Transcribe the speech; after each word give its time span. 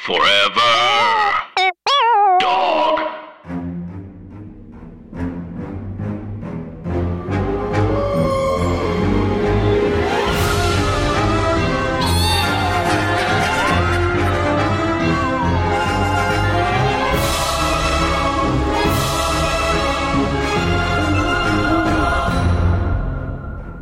Forever. 0.00 1.17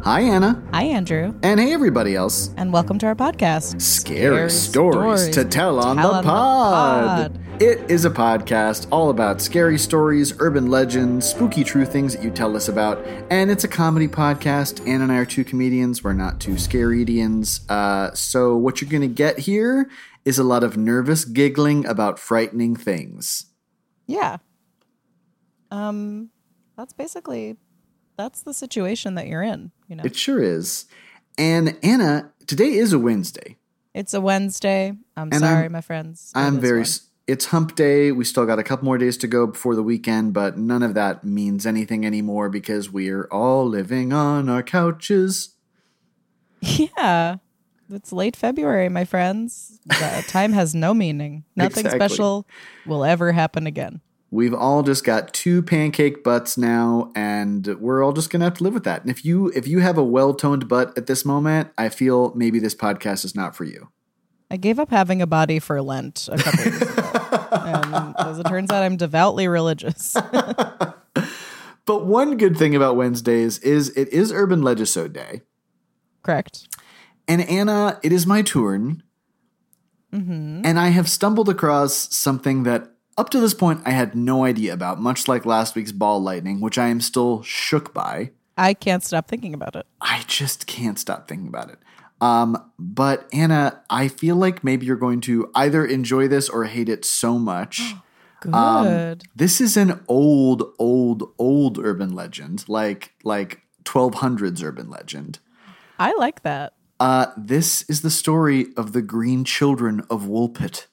Hi, 0.07 0.21
Anna. 0.21 0.63
Hi, 0.73 0.85
Andrew, 0.85 1.35
And 1.43 1.59
hey, 1.59 1.73
everybody 1.73 2.15
else. 2.15 2.51
and 2.57 2.73
welcome 2.73 2.97
to 3.01 3.07
our 3.07 3.17
podcast. 3.17 3.83
Scary, 3.83 4.49
stories, 4.49 5.31
to 5.31 5.45
tell 5.45 5.81
on, 5.81 5.97
tell 5.97 6.11
the, 6.11 6.17
on 6.19 6.25
the 6.25 6.31
pod. 6.31 7.33
pod. 7.33 7.61
It 7.61 7.91
is 7.91 8.05
a 8.05 8.11
podcast 8.11 8.87
all 8.93 9.11
about 9.11 9.41
scary 9.41 9.77
stories, 9.77 10.33
urban 10.39 10.71
legends, 10.71 11.29
spooky 11.29 11.65
true 11.65 11.85
things 11.85 12.15
that 12.15 12.23
you 12.23 12.31
tell 12.31 12.55
us 12.55 12.69
about. 12.69 13.05
And 13.31 13.51
it's 13.51 13.65
a 13.65 13.69
comedy 13.69 14.07
podcast. 14.07 14.87
Anna 14.87 15.03
and 15.03 15.13
I 15.13 15.17
are 15.17 15.25
two 15.25 15.43
comedians. 15.43 16.05
We're 16.05 16.13
not 16.13 16.39
two 16.39 16.57
scary-idians. 16.57 17.69
Uh, 17.69 18.15
so, 18.15 18.57
what 18.57 18.81
you're 18.81 18.89
going 18.91 19.03
to 19.03 19.09
get 19.09 19.41
here 19.41 19.91
is 20.25 20.39
a 20.39 20.45
lot 20.45 20.63
of 20.63 20.77
nervous 20.77 21.25
giggling 21.25 21.85
about 21.85 22.21
frightening 22.21 22.77
things. 22.77 23.47
Yeah. 24.07 24.37
Um, 25.73 26.31
that's 26.77 26.93
basically 26.93 27.57
that's 28.17 28.43
the 28.43 28.55
situation 28.55 29.17
that 29.17 29.27
you're 29.27 29.43
in. 29.43 29.73
You 29.89 29.97
know, 29.97 30.03
It 30.05 30.17
sure 30.17 30.43
is. 30.43 30.87
And 31.39 31.77
Anna, 31.83 32.33
today 32.47 32.73
is 32.75 32.93
a 32.93 32.99
Wednesday. 32.99 33.57
it's 33.95 34.13
a 34.15 34.21
Wednesday. 34.21 34.93
I'm 35.17 35.29
And 35.33 35.41
sorry, 35.41 35.63
I'm- 35.65 35.73
my 35.73 35.81
friends. 35.81 36.33
I'm 36.35 36.61
very. 36.61 36.81
one. 36.81 36.89
It's 37.27 37.47
hump 37.47 37.75
day. 37.75 38.13
We 38.13 38.25
still 38.25 38.47
got 38.47 38.59
a 38.61 38.63
couple 38.63 38.85
more 38.85 38.99
days 38.99 39.17
to 39.19 39.27
go 39.27 39.49
before 39.49 39.75
the 39.75 39.83
weekend, 39.83 40.33
but 40.33 40.57
none 40.57 40.85
of 40.85 40.95
that 40.95 41.25
means 41.25 41.67
anything 41.67 42.07
anymore 42.07 42.49
because 42.49 42.89
we're 42.93 43.25
all 43.33 43.67
living 43.67 44.13
on 44.13 44.49
our 44.49 44.63
couches. 44.63 45.51
Yeah. 46.61 47.37
It's 47.91 48.13
late 48.13 48.35
February, 48.37 48.89
my 48.89 49.05
friends. 49.05 49.79
The 49.87 50.25
time 50.27 50.53
has 50.53 50.75
no 50.75 50.93
meaning. 50.95 51.45
Nothing 51.55 51.87
Exactly. 51.87 51.99
special 52.09 52.47
will 52.85 53.05
ever 53.05 53.31
happen 53.33 53.67
again. 53.67 54.01
We've 54.31 54.55
all 54.55 54.83
just 54.83 55.05
got 55.05 55.33
two 55.33 55.63
pancake 55.63 56.25
butts 56.25 56.59
now, 56.59 57.13
and 57.15 57.67
we're 57.81 58.05
all 58.05 58.13
just 58.13 58.31
gonna 58.31 58.45
have 58.45 58.55
to 58.55 58.65
live 58.65 58.75
with 58.75 58.85
that. 58.85 59.03
And 59.03 59.11
if 59.11 59.25
you 59.25 59.49
if 59.55 59.69
you 59.69 59.81
have 59.81 59.97
a 59.97 60.05
well 60.05 60.35
toned 60.35 60.69
butt 60.69 60.97
at 60.99 61.07
this 61.07 61.25
moment, 61.25 61.71
I 61.79 61.89
feel 61.89 62.35
maybe 62.35 62.59
this 62.59 62.75
podcast 62.75 63.25
is 63.25 63.35
not 63.35 63.55
for 63.55 63.65
you. 63.65 63.89
I 64.51 64.57
gave 64.57 64.79
up 64.79 64.91
having 64.91 65.23
a 65.23 65.27
body 65.27 65.59
for 65.59 65.81
Lent 65.83 66.29
a 66.31 66.39
couple 66.39 66.65
years 66.65 66.83
ago. 66.83 67.49
and 67.53 68.15
as 68.19 68.39
it 68.39 68.47
turns 68.47 68.71
out, 68.71 68.83
I'm 68.83 68.97
devoutly 68.97 69.49
religious. 69.49 70.17
But 71.87 72.05
one 72.05 72.37
good 72.37 72.59
thing 72.59 72.75
about 72.75 72.97
Wednesdays 72.97 73.61
is 73.61 73.91
it 73.91 74.09
is 74.09 74.33
Urban 74.33 74.61
Legisode 74.61 75.13
Day. 75.13 75.43
Correct. 76.23 76.69
And 77.29 77.41
Anna, 77.49 78.01
it 78.03 78.13
is 78.13 78.27
my 78.27 78.43
turn. 78.43 79.05
Mm-hmm. 80.13 80.63
And 80.65 80.79
I 80.79 80.89
have 80.89 81.09
stumbled 81.09 81.49
across 81.49 82.15
something 82.15 82.65
that 82.65 82.93
up 83.19 83.31
to 83.31 83.41
this 83.41 83.55
point 83.55 83.81
I 83.85 83.91
had 83.91 84.15
no 84.15 84.45
idea 84.45 84.73
about, 84.73 85.01
much 85.01 85.29
like 85.29 85.47
last 85.47 85.75
week's 85.75 85.93
ball 85.93 86.21
lightning, 86.21 86.61
which 86.61 86.79
I 86.79 86.89
am 86.89 87.01
still 87.01 87.43
shook 87.43 87.93
by. 87.95 88.33
I 88.57 88.75
can't 88.75 89.05
stop 89.05 89.29
thinking 89.29 89.55
about 89.55 89.77
it. 89.77 89.87
I 90.01 90.25
just 90.27 90.67
can't 90.67 90.99
stop 90.99 91.29
thinking 91.29 91.49
about 91.49 91.71
it. 91.71 91.79
Um, 92.21 92.71
but 92.79 93.29
Anna, 93.33 93.83
I 93.91 94.09
feel 94.09 94.37
like 94.37 94.65
maybe 94.65 94.87
you're 94.87 94.97
going 94.97 95.21
to 95.23 95.51
either 95.55 95.85
enjoy 95.85 96.29
this 96.29 96.49
or 96.49 96.65
hate 96.65 96.89
it 96.89 97.05
so 97.05 97.39
much. 97.39 97.83
Good. 98.41 98.55
Um, 98.55 99.19
This 99.35 99.61
is 99.61 99.77
an 99.77 100.01
old, 100.09 100.63
old, 100.79 101.33
old 101.39 101.79
urban 101.79 102.15
legend, 102.15 102.69
like 102.69 103.15
like 103.25 103.63
1200s 103.85 104.63
urban 104.63 104.91
legend. 104.91 105.39
I 105.99 106.15
like 106.19 106.43
that. 106.43 106.75
Uh, 107.01 107.27
this 107.37 107.83
is 107.89 108.03
the 108.03 108.11
story 108.11 108.67
of 108.77 108.93
the 108.93 109.03
Green 109.03 109.45
Children 109.45 110.03
of 110.11 110.25
Woolpit. 110.25 110.87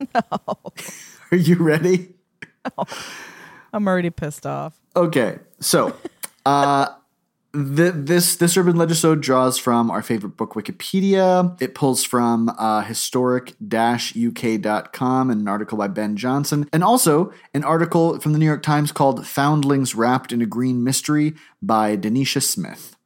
Are 1.32 1.36
you 1.36 1.56
ready? 1.56 2.14
I'm 3.72 3.86
already 3.86 4.10
pissed 4.10 4.46
off. 4.46 4.80
Okay, 4.96 5.38
so 5.60 5.94
uh, 6.46 6.86
th- 7.52 7.92
this 7.94 8.36
this 8.36 8.56
urban 8.56 8.76
legisode 8.76 9.20
draws 9.20 9.58
from 9.58 9.90
our 9.90 10.00
favorite 10.02 10.38
book, 10.38 10.54
Wikipedia. 10.54 11.60
It 11.60 11.74
pulls 11.74 12.02
from 12.02 12.48
uh, 12.58 12.80
historic-uk.com 12.82 15.30
and 15.30 15.40
an 15.40 15.48
article 15.48 15.76
by 15.76 15.88
Ben 15.88 16.16
Johnson, 16.16 16.66
and 16.72 16.82
also 16.82 17.30
an 17.52 17.62
article 17.62 18.18
from 18.20 18.32
the 18.32 18.38
New 18.38 18.46
York 18.46 18.62
Times 18.62 18.90
called 18.90 19.26
"Foundlings 19.26 19.94
Wrapped 19.94 20.32
in 20.32 20.40
a 20.40 20.46
Green 20.46 20.82
Mystery" 20.82 21.34
by 21.60 21.94
Denisha 21.96 22.42
Smith. 22.42 22.96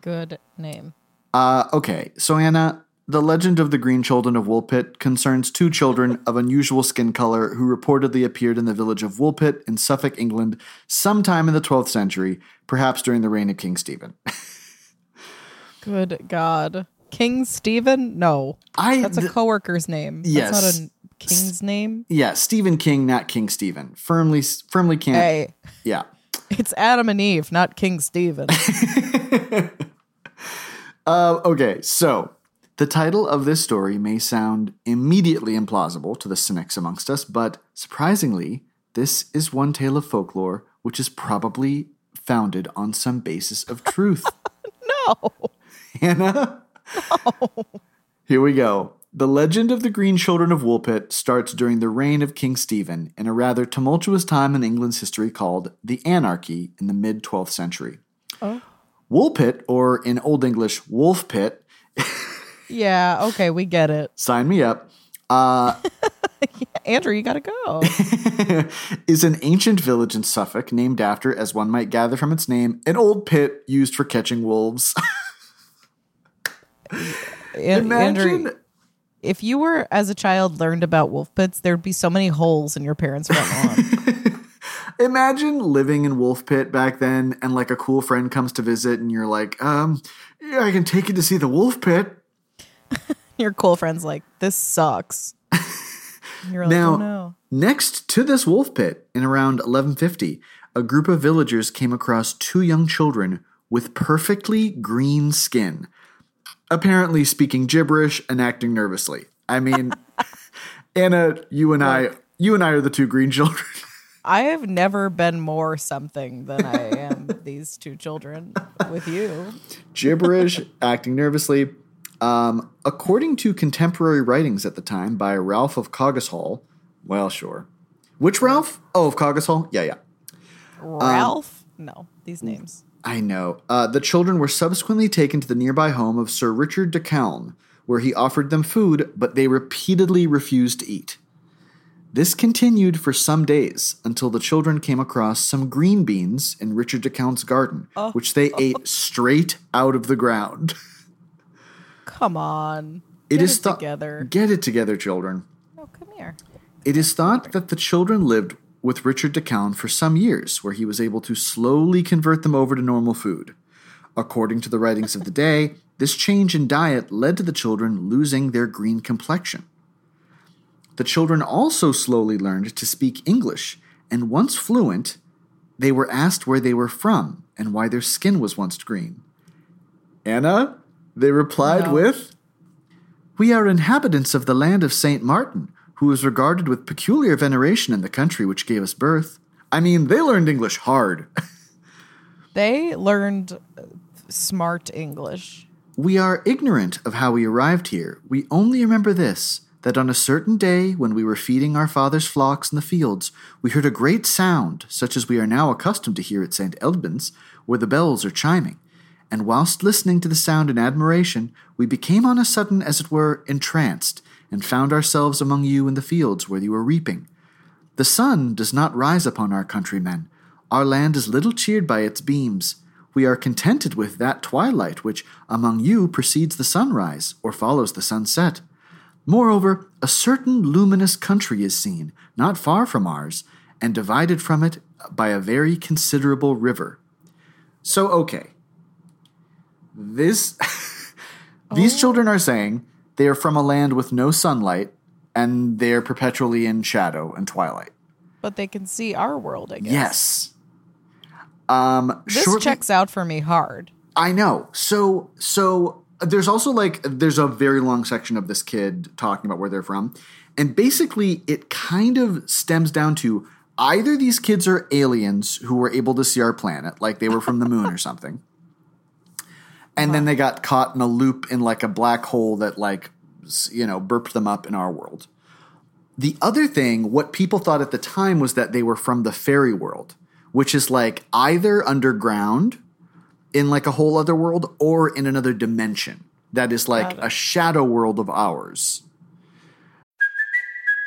Good 0.00 0.38
name. 0.56 0.94
Uh, 1.34 1.64
okay, 1.72 2.12
so 2.16 2.38
Anna, 2.38 2.84
the 3.10 3.22
legend 3.22 3.58
of 3.58 3.70
the 3.70 3.78
Green 3.78 4.02
Children 4.02 4.36
of 4.36 4.44
Woolpit 4.46 4.98
concerns 4.98 5.50
two 5.50 5.70
children 5.70 6.20
of 6.26 6.36
unusual 6.36 6.82
skin 6.82 7.12
color 7.14 7.54
who 7.54 7.74
reportedly 7.74 8.22
appeared 8.24 8.58
in 8.58 8.66
the 8.66 8.74
village 8.74 9.02
of 9.02 9.12
Woolpit 9.14 9.62
in 9.66 9.78
Suffolk, 9.78 10.18
England, 10.18 10.60
sometime 10.86 11.48
in 11.48 11.54
the 11.54 11.60
12th 11.60 11.88
century, 11.88 12.38
perhaps 12.66 13.00
during 13.00 13.22
the 13.22 13.30
reign 13.30 13.48
of 13.48 13.56
King 13.56 13.78
Stephen. 13.78 14.12
Good 15.80 16.26
God. 16.28 16.86
King 17.10 17.46
Stephen? 17.46 18.18
No. 18.18 18.58
I 18.76 19.00
That's 19.00 19.16
a 19.16 19.22
th- 19.22 19.32
coworker's 19.32 19.88
name. 19.88 20.22
Yes. 20.26 20.50
That's 20.60 20.78
not 20.80 20.88
a 20.88 20.90
king's 21.18 21.62
name. 21.62 22.04
yeah, 22.10 22.34
Stephen 22.34 22.76
King, 22.76 23.06
not 23.06 23.26
King 23.26 23.48
Stephen. 23.48 23.94
Firmly, 23.96 24.42
firmly 24.42 24.98
can't. 24.98 25.16
Hey, 25.16 25.54
Yeah. 25.82 26.02
it's 26.50 26.74
Adam 26.76 27.08
and 27.08 27.20
Eve, 27.20 27.50
not 27.50 27.74
King 27.76 28.00
Stephen. 28.00 28.48
Uh, 31.06 31.40
okay, 31.42 31.80
so 31.80 32.32
the 32.78 32.86
title 32.86 33.28
of 33.28 33.44
this 33.44 33.62
story 33.62 33.98
may 33.98 34.18
sound 34.18 34.72
immediately 34.86 35.54
implausible 35.54 36.18
to 36.18 36.28
the 36.28 36.36
cynics 36.36 36.76
amongst 36.76 37.10
us, 37.10 37.24
but 37.24 37.58
surprisingly, 37.74 38.62
this 38.94 39.26
is 39.34 39.52
one 39.52 39.72
tale 39.72 39.96
of 39.96 40.06
folklore 40.06 40.64
which 40.82 41.00
is 41.00 41.08
probably 41.08 41.88
founded 42.14 42.68
on 42.76 42.92
some 42.92 43.18
basis 43.18 43.64
of 43.64 43.82
truth. 43.82 44.24
no. 45.08 45.32
Hannah? 46.00 46.62
Here 48.26 48.40
we 48.40 48.54
go. 48.54 48.92
The 49.12 49.26
legend 49.26 49.72
of 49.72 49.82
the 49.82 49.90
Green 49.90 50.16
Children 50.16 50.52
of 50.52 50.62
Woolpit 50.62 51.12
starts 51.12 51.52
during 51.52 51.80
the 51.80 51.88
reign 51.88 52.22
of 52.22 52.36
King 52.36 52.54
Stephen 52.54 53.12
in 53.18 53.26
a 53.26 53.32
rather 53.32 53.66
tumultuous 53.66 54.24
time 54.24 54.54
in 54.54 54.62
England's 54.62 55.00
history 55.00 55.30
called 55.30 55.72
the 55.82 56.00
Anarchy 56.06 56.70
in 56.78 56.86
the 56.86 56.94
mid 56.94 57.24
12th 57.24 57.48
century. 57.48 57.98
Oh. 58.40 58.62
Woolpit, 59.10 59.62
or 59.66 60.04
in 60.04 60.18
Old 60.20 60.44
English, 60.44 60.86
Wolf 60.86 61.26
Pit, 61.26 61.64
Yeah, 62.68 63.26
okay, 63.26 63.50
we 63.50 63.64
get 63.64 63.90
it. 63.90 64.10
sign 64.16 64.48
me 64.48 64.62
up, 64.62 64.90
uh, 65.30 65.74
Andrew, 66.84 67.12
you 67.12 67.22
gotta 67.22 67.40
go. 67.40 67.82
is 69.06 69.24
an 69.24 69.38
ancient 69.42 69.80
village 69.80 70.14
in 70.14 70.22
Suffolk 70.22 70.72
named 70.72 71.00
after, 71.00 71.34
as 71.34 71.54
one 71.54 71.70
might 71.70 71.90
gather 71.90 72.16
from 72.16 72.32
its 72.32 72.48
name, 72.48 72.80
an 72.86 72.96
old 72.96 73.26
pit 73.26 73.62
used 73.66 73.94
for 73.94 74.04
catching 74.04 74.42
wolves. 74.42 74.94
Imagine. 77.54 78.46
Andrew, 78.46 78.52
if 79.22 79.42
you 79.42 79.58
were, 79.58 79.86
as 79.90 80.08
a 80.08 80.14
child, 80.14 80.60
learned 80.60 80.84
about 80.84 81.10
wolf 81.10 81.34
pits, 81.34 81.60
there'd 81.60 81.82
be 81.82 81.92
so 81.92 82.08
many 82.08 82.28
holes 82.28 82.76
in 82.76 82.84
your 82.84 82.94
parents' 82.94 83.28
front 83.28 83.78
lawn. 83.78 84.44
Imagine 85.00 85.60
living 85.60 86.04
in 86.04 86.18
Wolf 86.18 86.44
Pit 86.44 86.72
back 86.72 86.98
then, 86.98 87.36
and 87.40 87.54
like 87.54 87.70
a 87.70 87.76
cool 87.76 88.00
friend 88.00 88.32
comes 88.32 88.50
to 88.52 88.62
visit, 88.62 88.98
and 88.98 89.12
you're 89.12 89.28
like, 89.28 89.62
um, 89.62 90.02
yeah, 90.40 90.64
I 90.64 90.72
can 90.72 90.82
take 90.82 91.08
you 91.08 91.14
to 91.14 91.22
see 91.22 91.36
the 91.36 91.46
Wolf 91.46 91.80
Pit. 91.80 92.17
your 93.42 93.52
cool 93.52 93.76
friend's 93.76 94.04
like, 94.04 94.22
this 94.38 94.56
sucks. 94.56 95.34
You're 96.50 96.66
like, 96.66 96.70
Now, 96.70 96.94
oh 96.94 96.96
no. 96.96 97.34
next 97.50 98.08
to 98.10 98.22
this 98.24 98.46
wolf 98.46 98.74
pit 98.74 99.08
in 99.14 99.24
around 99.24 99.56
1150, 99.56 100.40
a 100.74 100.82
group 100.82 101.08
of 101.08 101.20
villagers 101.20 101.70
came 101.70 101.92
across 101.92 102.32
two 102.34 102.60
young 102.62 102.86
children 102.86 103.44
with 103.70 103.94
perfectly 103.94 104.70
green 104.70 105.32
skin, 105.32 105.88
apparently 106.70 107.24
speaking 107.24 107.66
gibberish 107.66 108.22
and 108.28 108.40
acting 108.40 108.72
nervously. 108.74 109.26
I 109.48 109.60
mean, 109.60 109.92
Anna, 110.96 111.36
you 111.50 111.72
and 111.72 111.82
I, 111.82 112.10
you 112.38 112.54
and 112.54 112.62
I 112.62 112.70
are 112.70 112.80
the 112.80 112.90
two 112.90 113.06
green 113.06 113.30
children. 113.30 113.64
I 114.24 114.42
have 114.42 114.68
never 114.68 115.08
been 115.08 115.40
more 115.40 115.76
something 115.78 116.44
than 116.44 116.64
I 116.64 116.96
am 116.98 117.28
these 117.44 117.78
two 117.78 117.96
children 117.96 118.52
with 118.90 119.08
you. 119.08 119.54
Gibberish, 119.94 120.60
acting 120.82 121.14
nervously. 121.16 121.70
Um, 122.20 122.70
according 122.84 123.36
to 123.36 123.54
contemporary 123.54 124.22
writings 124.22 124.66
at 124.66 124.74
the 124.74 124.82
time 124.82 125.16
by 125.16 125.36
Ralph 125.36 125.76
of 125.76 125.92
Coggeshall, 125.92 126.60
well, 127.04 127.30
sure. 127.30 127.66
Which 128.18 128.42
Ralph? 128.42 128.80
Oh, 128.94 129.06
of 129.06 129.16
Coggeshall? 129.16 129.68
Yeah, 129.72 129.82
yeah. 129.82 129.94
Ralph? 130.80 131.64
no, 131.78 132.06
these 132.24 132.42
names. 132.42 132.84
I 133.04 133.20
know. 133.20 133.62
Uh, 133.68 133.86
the 133.86 134.00
children 134.00 134.38
were 134.38 134.48
subsequently 134.48 135.08
taken 135.08 135.40
to 135.40 135.48
the 135.48 135.54
nearby 135.54 135.90
home 135.90 136.18
of 136.18 136.30
Sir 136.30 136.52
Richard 136.52 136.90
de 136.90 137.00
Calne, 137.00 137.54
where 137.86 138.00
he 138.00 138.12
offered 138.12 138.50
them 138.50 138.62
food, 138.62 139.12
but 139.16 139.34
they 139.34 139.48
repeatedly 139.48 140.26
refused 140.26 140.80
to 140.80 140.88
eat. 140.88 141.16
This 142.12 142.34
continued 142.34 142.98
for 142.98 143.12
some 143.12 143.44
days 143.44 143.96
until 144.04 144.30
the 144.30 144.40
children 144.40 144.80
came 144.80 144.98
across 144.98 145.40
some 145.40 145.68
green 145.68 146.04
beans 146.04 146.56
in 146.58 146.74
Richard 146.74 147.02
de 147.02 147.10
Calne's 147.10 147.44
garden, 147.44 147.88
which 148.12 148.34
they 148.34 148.50
ate 148.58 148.88
straight 148.88 149.58
out 149.72 149.94
of 149.94 150.06
the 150.06 150.16
ground. 150.16 150.74
Come 152.08 152.36
on. 152.36 153.02
It 153.30 153.36
Get 153.36 153.42
is 153.44 153.58
it 153.58 153.62
thought- 153.62 153.78
together. 153.78 154.26
Get 154.28 154.50
it 154.50 154.62
together, 154.62 154.96
children. 154.96 155.44
Oh, 155.76 155.88
come 155.92 156.08
here. 156.16 156.34
It 156.84 156.96
is 156.96 157.12
thought 157.12 157.52
that 157.52 157.68
the 157.68 157.76
children 157.76 158.24
lived 158.26 158.56
with 158.80 159.04
Richard 159.04 159.32
de 159.32 159.40
Calne 159.40 159.74
for 159.74 159.88
some 159.88 160.16
years, 160.16 160.64
where 160.64 160.72
he 160.72 160.84
was 160.84 161.00
able 161.00 161.20
to 161.20 161.34
slowly 161.34 162.02
convert 162.02 162.42
them 162.42 162.54
over 162.54 162.74
to 162.74 162.80
normal 162.82 163.12
food. 163.14 163.54
According 164.16 164.60
to 164.62 164.68
the 164.68 164.78
writings 164.78 165.14
of 165.14 165.24
the 165.24 165.30
day, 165.46 165.74
this 165.98 166.16
change 166.16 166.54
in 166.54 166.66
diet 166.66 167.12
led 167.12 167.36
to 167.36 167.42
the 167.42 167.52
children 167.52 168.08
losing 168.08 168.50
their 168.52 168.66
green 168.66 169.00
complexion. 169.00 169.66
The 170.96 171.04
children 171.04 171.42
also 171.42 171.92
slowly 171.92 172.38
learned 172.38 172.74
to 172.74 172.86
speak 172.86 173.22
English, 173.28 173.78
and 174.10 174.30
once 174.30 174.56
fluent, 174.56 175.18
they 175.78 175.92
were 175.92 176.10
asked 176.10 176.46
where 176.46 176.60
they 176.60 176.74
were 176.74 176.88
from 176.88 177.44
and 177.58 177.72
why 177.74 177.88
their 177.88 178.00
skin 178.00 178.40
was 178.40 178.56
once 178.56 178.78
green. 178.78 179.22
Anna, 180.24 180.78
they 181.20 181.30
replied 181.32 181.84
No. 181.86 181.92
with, 181.94 182.34
we 183.38 183.52
are 183.52 183.66
inhabitants 183.66 184.34
of 184.34 184.46
the 184.46 184.54
land 184.54 184.82
of 184.84 184.92
Saint 184.92 185.22
Martin, 185.22 185.68
who 185.96 186.10
is 186.12 186.24
regarded 186.24 186.68
with 186.68 186.86
peculiar 186.86 187.36
veneration 187.36 187.92
in 187.94 188.00
the 188.02 188.08
country 188.08 188.46
which 188.46 188.66
gave 188.66 188.82
us 188.82 188.94
birth. 188.94 189.38
I 189.70 189.80
mean, 189.80 190.06
they 190.06 190.20
learned 190.20 190.48
English 190.48 190.78
hard. 190.78 191.26
They 192.54 192.96
learned 192.96 193.52
uh, 193.52 193.82
smart 194.28 194.90
English. 194.92 195.68
we 195.96 196.18
are 196.18 196.42
ignorant 196.44 196.98
of 197.06 197.14
how 197.14 197.30
we 197.32 197.44
arrived 197.46 197.88
here. 197.88 198.20
We 198.28 198.46
only 198.50 198.80
remember 198.80 199.12
this 199.12 199.60
that 199.82 199.96
on 199.98 200.10
a 200.10 200.14
certain 200.14 200.56
day 200.56 200.92
when 200.92 201.14
we 201.14 201.22
were 201.22 201.36
feeding 201.36 201.76
our 201.76 201.86
father's 201.86 202.26
flocks 202.26 202.72
in 202.72 202.76
the 202.76 202.82
fields, 202.82 203.30
we 203.62 203.70
heard 203.70 203.86
a 203.86 203.90
great 204.02 204.26
sound, 204.26 204.86
such 204.88 205.16
as 205.16 205.28
we 205.28 205.38
are 205.38 205.46
now 205.46 205.70
accustomed 205.70 206.16
to 206.16 206.22
hear 206.22 206.42
at 206.42 206.52
St. 206.54 206.74
Edmund's, 206.82 207.30
where 207.64 207.78
the 207.78 207.86
bells 207.86 208.24
are 208.24 208.30
chiming. 208.30 208.78
And 209.30 209.44
whilst 209.44 209.82
listening 209.82 210.20
to 210.20 210.28
the 210.28 210.34
sound 210.34 210.70
in 210.70 210.78
admiration, 210.78 211.52
we 211.76 211.86
became 211.86 212.24
on 212.24 212.38
a 212.38 212.44
sudden, 212.44 212.82
as 212.82 213.00
it 213.00 213.10
were, 213.10 213.44
entranced, 213.46 214.22
and 214.50 214.64
found 214.64 214.92
ourselves 214.92 215.40
among 215.40 215.64
you 215.64 215.86
in 215.86 215.94
the 215.94 216.02
fields 216.02 216.48
where 216.48 216.60
you 216.60 216.72
were 216.72 216.82
reaping. 216.82 217.28
The 217.96 218.04
sun 218.04 218.54
does 218.54 218.72
not 218.72 218.94
rise 218.94 219.26
upon 219.26 219.52
our 219.52 219.64
countrymen. 219.64 220.30
Our 220.70 220.84
land 220.84 221.16
is 221.16 221.28
little 221.28 221.52
cheered 221.52 221.86
by 221.86 222.00
its 222.00 222.20
beams. 222.20 222.76
We 223.12 223.26
are 223.26 223.36
contented 223.36 223.94
with 223.94 224.18
that 224.18 224.42
twilight 224.42 225.04
which 225.04 225.24
among 225.48 225.80
you 225.80 226.08
precedes 226.08 226.56
the 226.56 226.64
sunrise 226.64 227.34
or 227.42 227.52
follows 227.52 227.92
the 227.92 228.02
sunset. 228.02 228.60
Moreover, 229.26 229.90
a 230.00 230.08
certain 230.08 230.62
luminous 230.62 231.16
country 231.16 231.62
is 231.62 231.76
seen, 231.76 232.12
not 232.36 232.56
far 232.56 232.86
from 232.86 233.06
ours, 233.06 233.44
and 233.80 233.94
divided 233.94 234.40
from 234.40 234.62
it 234.62 234.78
by 235.10 235.28
a 235.28 235.40
very 235.40 235.76
considerable 235.76 236.56
river. 236.56 236.98
So, 237.82 238.08
okay. 238.08 238.50
This 240.00 240.56
these 241.74 241.98
children 241.98 242.28
are 242.28 242.38
saying 242.38 242.86
they 243.16 243.26
are 243.26 243.34
from 243.34 243.56
a 243.56 243.62
land 243.62 243.94
with 243.94 244.12
no 244.12 244.30
sunlight 244.30 244.92
and 245.34 245.78
they're 245.80 246.00
perpetually 246.00 246.66
in 246.66 246.82
shadow 246.84 247.34
and 247.34 247.48
twilight. 247.48 247.90
But 248.40 248.54
they 248.54 248.68
can 248.68 248.86
see 248.86 249.14
our 249.14 249.36
world, 249.36 249.72
I 249.72 249.80
guess. 249.80 249.92
Yes. 249.92 250.54
Um 251.68 252.22
This 252.26 252.44
shortly- 252.44 252.60
checks 252.62 252.90
out 252.90 253.10
for 253.10 253.24
me 253.24 253.40
hard. 253.40 253.90
I 254.14 254.30
know. 254.32 254.68
So 254.72 255.30
so 255.38 256.04
there's 256.20 256.46
also 256.48 256.70
like 256.70 257.02
there's 257.02 257.38
a 257.38 257.46
very 257.48 257.80
long 257.80 258.04
section 258.04 258.36
of 258.36 258.46
this 258.48 258.62
kid 258.62 259.08
talking 259.16 259.50
about 259.50 259.58
where 259.58 259.68
they're 259.70 259.82
from. 259.82 260.14
And 260.56 260.74
basically 260.76 261.42
it 261.46 261.70
kind 261.70 262.18
of 262.18 262.48
stems 262.48 262.90
down 262.92 263.14
to 263.16 263.46
either 263.78 264.16
these 264.16 264.38
kids 264.40 264.66
are 264.68 264.88
aliens 264.92 265.56
who 265.56 265.74
were 265.76 265.90
able 265.92 266.14
to 266.14 266.24
see 266.24 266.40
our 266.40 266.52
planet, 266.52 267.00
like 267.00 267.18
they 267.18 267.28
were 267.28 267.40
from 267.40 267.58
the 267.58 267.66
moon 267.68 267.86
or 267.86 267.98
something. 268.08 268.42
And 269.98 270.14
then 270.14 270.24
they 270.24 270.34
got 270.34 270.62
caught 270.62 270.94
in 270.94 271.00
a 271.00 271.06
loop 271.06 271.46
in 271.50 271.60
like 271.60 271.82
a 271.82 271.88
black 271.88 272.24
hole 272.26 272.56
that 272.58 272.78
like 272.78 273.10
you 273.70 273.86
know 273.86 274.00
burped 274.00 274.34
them 274.34 274.46
up 274.46 274.66
in 274.66 274.74
our 274.74 274.90
world. 274.90 275.26
The 276.16 276.36
other 276.42 276.66
thing, 276.66 277.12
what 277.12 277.32
people 277.32 277.60
thought 277.60 277.80
at 277.80 277.92
the 277.92 277.98
time 277.98 278.40
was 278.40 278.54
that 278.54 278.72
they 278.72 278.82
were 278.82 278.96
from 278.96 279.22
the 279.22 279.32
fairy 279.32 279.72
world, 279.72 280.16
which 280.50 280.74
is 280.74 280.90
like 280.90 281.24
either 281.32 281.86
underground 281.86 282.78
in 283.52 283.70
like 283.70 283.86
a 283.86 283.92
whole 283.92 284.18
other 284.18 284.34
world 284.34 284.74
or 284.78 285.08
in 285.08 285.26
another 285.26 285.52
dimension 285.52 286.24
that 286.52 286.72
is 286.72 286.88
like 286.88 287.16
a 287.18 287.30
shadow 287.30 287.84
world 287.84 288.18
of 288.18 288.28
ours. 288.30 289.02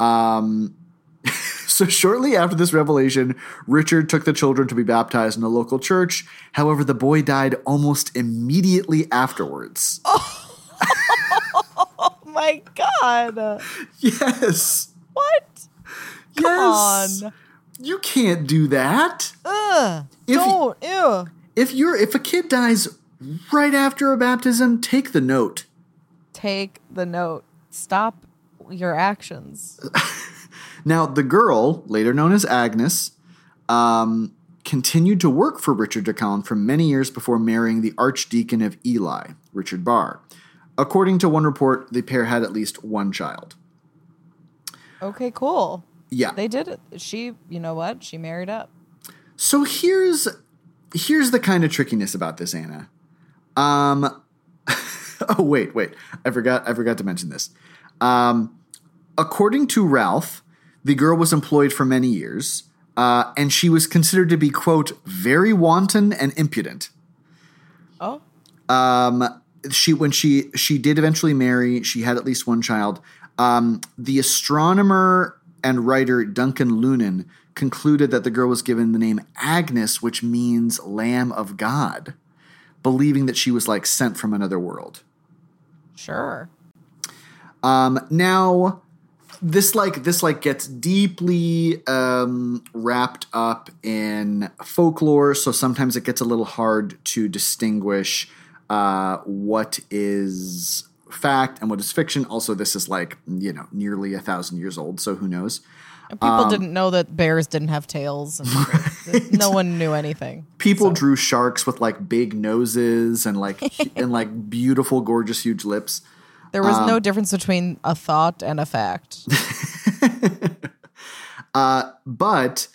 Um, 0.00 0.74
so 1.66 1.86
shortly 1.86 2.36
after 2.36 2.56
this 2.56 2.72
revelation, 2.72 3.36
Richard 3.66 4.08
took 4.08 4.24
the 4.24 4.32
children 4.32 4.68
to 4.68 4.74
be 4.74 4.82
baptized 4.82 5.36
in 5.36 5.44
a 5.44 5.48
local 5.48 5.78
church. 5.78 6.24
However, 6.52 6.84
the 6.84 6.94
boy 6.94 7.22
died 7.22 7.56
almost 7.64 8.16
immediately 8.16 9.10
afterwards. 9.10 10.00
Oh 11.98 12.16
my 12.24 12.62
god. 12.74 13.62
Yes. 13.98 14.92
What? 15.14 15.68
Come 16.36 16.44
yes. 16.44 17.22
on. 17.22 17.32
You 17.78 17.98
can't 17.98 18.46
do 18.46 18.66
that. 18.68 19.32
Ugh. 19.44 20.04
If- 20.26 20.36
Don't. 20.36 20.76
Ew. 20.82 21.28
If 21.54 21.72
you're 21.72 21.96
if 21.96 22.14
a 22.14 22.18
kid 22.18 22.48
dies 22.50 22.88
right 23.50 23.74
after 23.74 24.12
a 24.12 24.18
baptism, 24.18 24.80
take 24.82 25.12
the 25.12 25.22
note. 25.22 25.64
Take 26.34 26.80
the 26.90 27.06
note. 27.06 27.44
Stop 27.70 28.25
your 28.70 28.94
actions. 28.94 29.80
Now, 30.86 31.04
the 31.04 31.24
girl, 31.24 31.82
later 31.88 32.14
known 32.14 32.32
as 32.32 32.44
Agnes, 32.44 33.10
um, 33.68 34.32
continued 34.64 35.20
to 35.20 35.28
work 35.28 35.58
for 35.58 35.74
Richard 35.74 36.04
de 36.04 36.14
Calne 36.14 36.44
for 36.44 36.54
many 36.54 36.88
years 36.88 37.10
before 37.10 37.40
marrying 37.40 37.80
the 37.80 37.92
Archdeacon 37.98 38.62
of 38.62 38.76
Ely, 38.86 39.32
Richard 39.52 39.84
Barre. 39.84 40.20
According 40.78 41.18
to 41.18 41.28
one 41.28 41.42
report, 41.42 41.92
the 41.92 42.02
pair 42.02 42.26
had 42.26 42.44
at 42.44 42.52
least 42.52 42.84
one 42.84 43.10
child. 43.10 43.56
Okay, 45.02 45.32
cool. 45.32 45.84
Yeah. 46.08 46.30
They 46.30 46.46
did 46.46 46.68
it. 46.68 46.78
She, 46.98 47.32
you 47.48 47.58
know 47.58 47.74
what? 47.74 48.04
She 48.04 48.16
married 48.16 48.48
up. 48.48 48.70
So 49.34 49.64
here's 49.64 50.28
here's 50.94 51.32
the 51.32 51.40
kind 51.40 51.64
of 51.64 51.70
trickiness 51.70 52.14
about 52.14 52.36
this, 52.36 52.54
Anna. 52.54 52.88
Um 53.56 54.22
oh 55.28 55.42
wait, 55.42 55.74
wait. 55.74 55.90
I 56.24 56.30
forgot 56.30 56.66
I 56.66 56.72
forgot 56.74 56.96
to 56.98 57.04
mention 57.04 57.28
this. 57.28 57.50
Um 58.00 58.55
according 59.18 59.66
to 59.68 59.86
Ralph, 59.86 60.42
the 60.84 60.94
girl 60.94 61.16
was 61.16 61.32
employed 61.32 61.72
for 61.72 61.84
many 61.84 62.08
years, 62.08 62.64
uh, 62.96 63.32
and 63.36 63.52
she 63.52 63.68
was 63.68 63.86
considered 63.86 64.28
to 64.30 64.36
be, 64.36 64.50
quote, 64.50 64.92
very 65.04 65.52
wanton 65.52 66.12
and 66.12 66.32
impudent. 66.36 66.90
Oh, 68.00 68.20
Um, 68.68 69.42
she 69.70 69.92
when 69.92 70.10
she 70.10 70.50
she 70.54 70.78
did 70.78 70.98
eventually 70.98 71.34
marry, 71.34 71.82
she 71.82 72.02
had 72.02 72.16
at 72.16 72.24
least 72.24 72.46
one 72.46 72.62
child. 72.62 73.00
Um, 73.38 73.80
the 73.98 74.18
astronomer 74.18 75.40
and 75.62 75.86
writer 75.86 76.24
Duncan 76.24 76.70
Lunan 76.70 77.26
concluded 77.54 78.10
that 78.10 78.22
the 78.22 78.30
girl 78.30 78.48
was 78.48 78.62
given 78.62 78.92
the 78.92 78.98
name 78.98 79.20
Agnes, 79.36 80.02
which 80.02 80.22
means 80.22 80.78
Lamb 80.84 81.32
of 81.32 81.56
God, 81.56 82.14
believing 82.82 83.26
that 83.26 83.36
she 83.36 83.50
was 83.50 83.66
like 83.66 83.86
sent 83.86 84.16
from 84.16 84.32
another 84.32 84.58
world. 84.58 85.02
sure. 85.96 86.48
Um, 87.62 88.06
now, 88.10 88.82
this 89.42 89.74
like 89.74 90.04
this 90.04 90.22
like 90.22 90.40
gets 90.40 90.66
deeply 90.66 91.86
um, 91.86 92.64
wrapped 92.72 93.26
up 93.32 93.70
in 93.82 94.50
folklore, 94.64 95.34
so 95.34 95.52
sometimes 95.52 95.96
it 95.96 96.04
gets 96.04 96.20
a 96.20 96.24
little 96.24 96.44
hard 96.44 96.98
to 97.06 97.28
distinguish 97.28 98.28
uh, 98.70 99.18
what 99.18 99.80
is 99.90 100.88
fact 101.10 101.60
and 101.60 101.70
what 101.70 101.80
is 101.80 101.92
fiction. 101.92 102.24
Also, 102.26 102.54
this 102.54 102.74
is 102.76 102.88
like 102.88 103.16
you 103.26 103.52
know 103.52 103.66
nearly 103.72 104.14
a 104.14 104.20
thousand 104.20 104.58
years 104.58 104.76
old, 104.78 105.00
so 105.00 105.14
who 105.14 105.28
knows? 105.28 105.60
People 106.08 106.28
Um, 106.28 106.48
didn't 106.50 106.72
know 106.72 106.90
that 106.90 107.16
bears 107.16 107.48
didn't 107.48 107.68
have 107.68 107.88
tails. 107.88 108.40
And 108.40 109.32
no 109.38 109.50
one 109.50 109.76
knew 109.76 109.92
anything. 109.92 110.46
People 110.58 110.92
drew 110.92 111.16
sharks 111.16 111.66
with 111.66 111.80
like 111.80 112.08
big 112.08 112.32
noses 112.32 113.26
and 113.26 113.36
like 113.40 113.60
and 113.96 114.12
like 114.12 114.48
beautiful, 114.48 115.00
gorgeous, 115.00 115.44
huge 115.44 115.64
lips. 115.64 116.02
There 116.52 116.62
was 116.62 116.76
Um, 116.76 116.86
no 116.86 116.98
difference 117.00 117.30
between 117.32 117.78
a 117.84 117.94
thought 117.94 118.42
and 118.42 118.58
a 118.60 118.66
fact. 118.66 119.26
But 122.06 122.68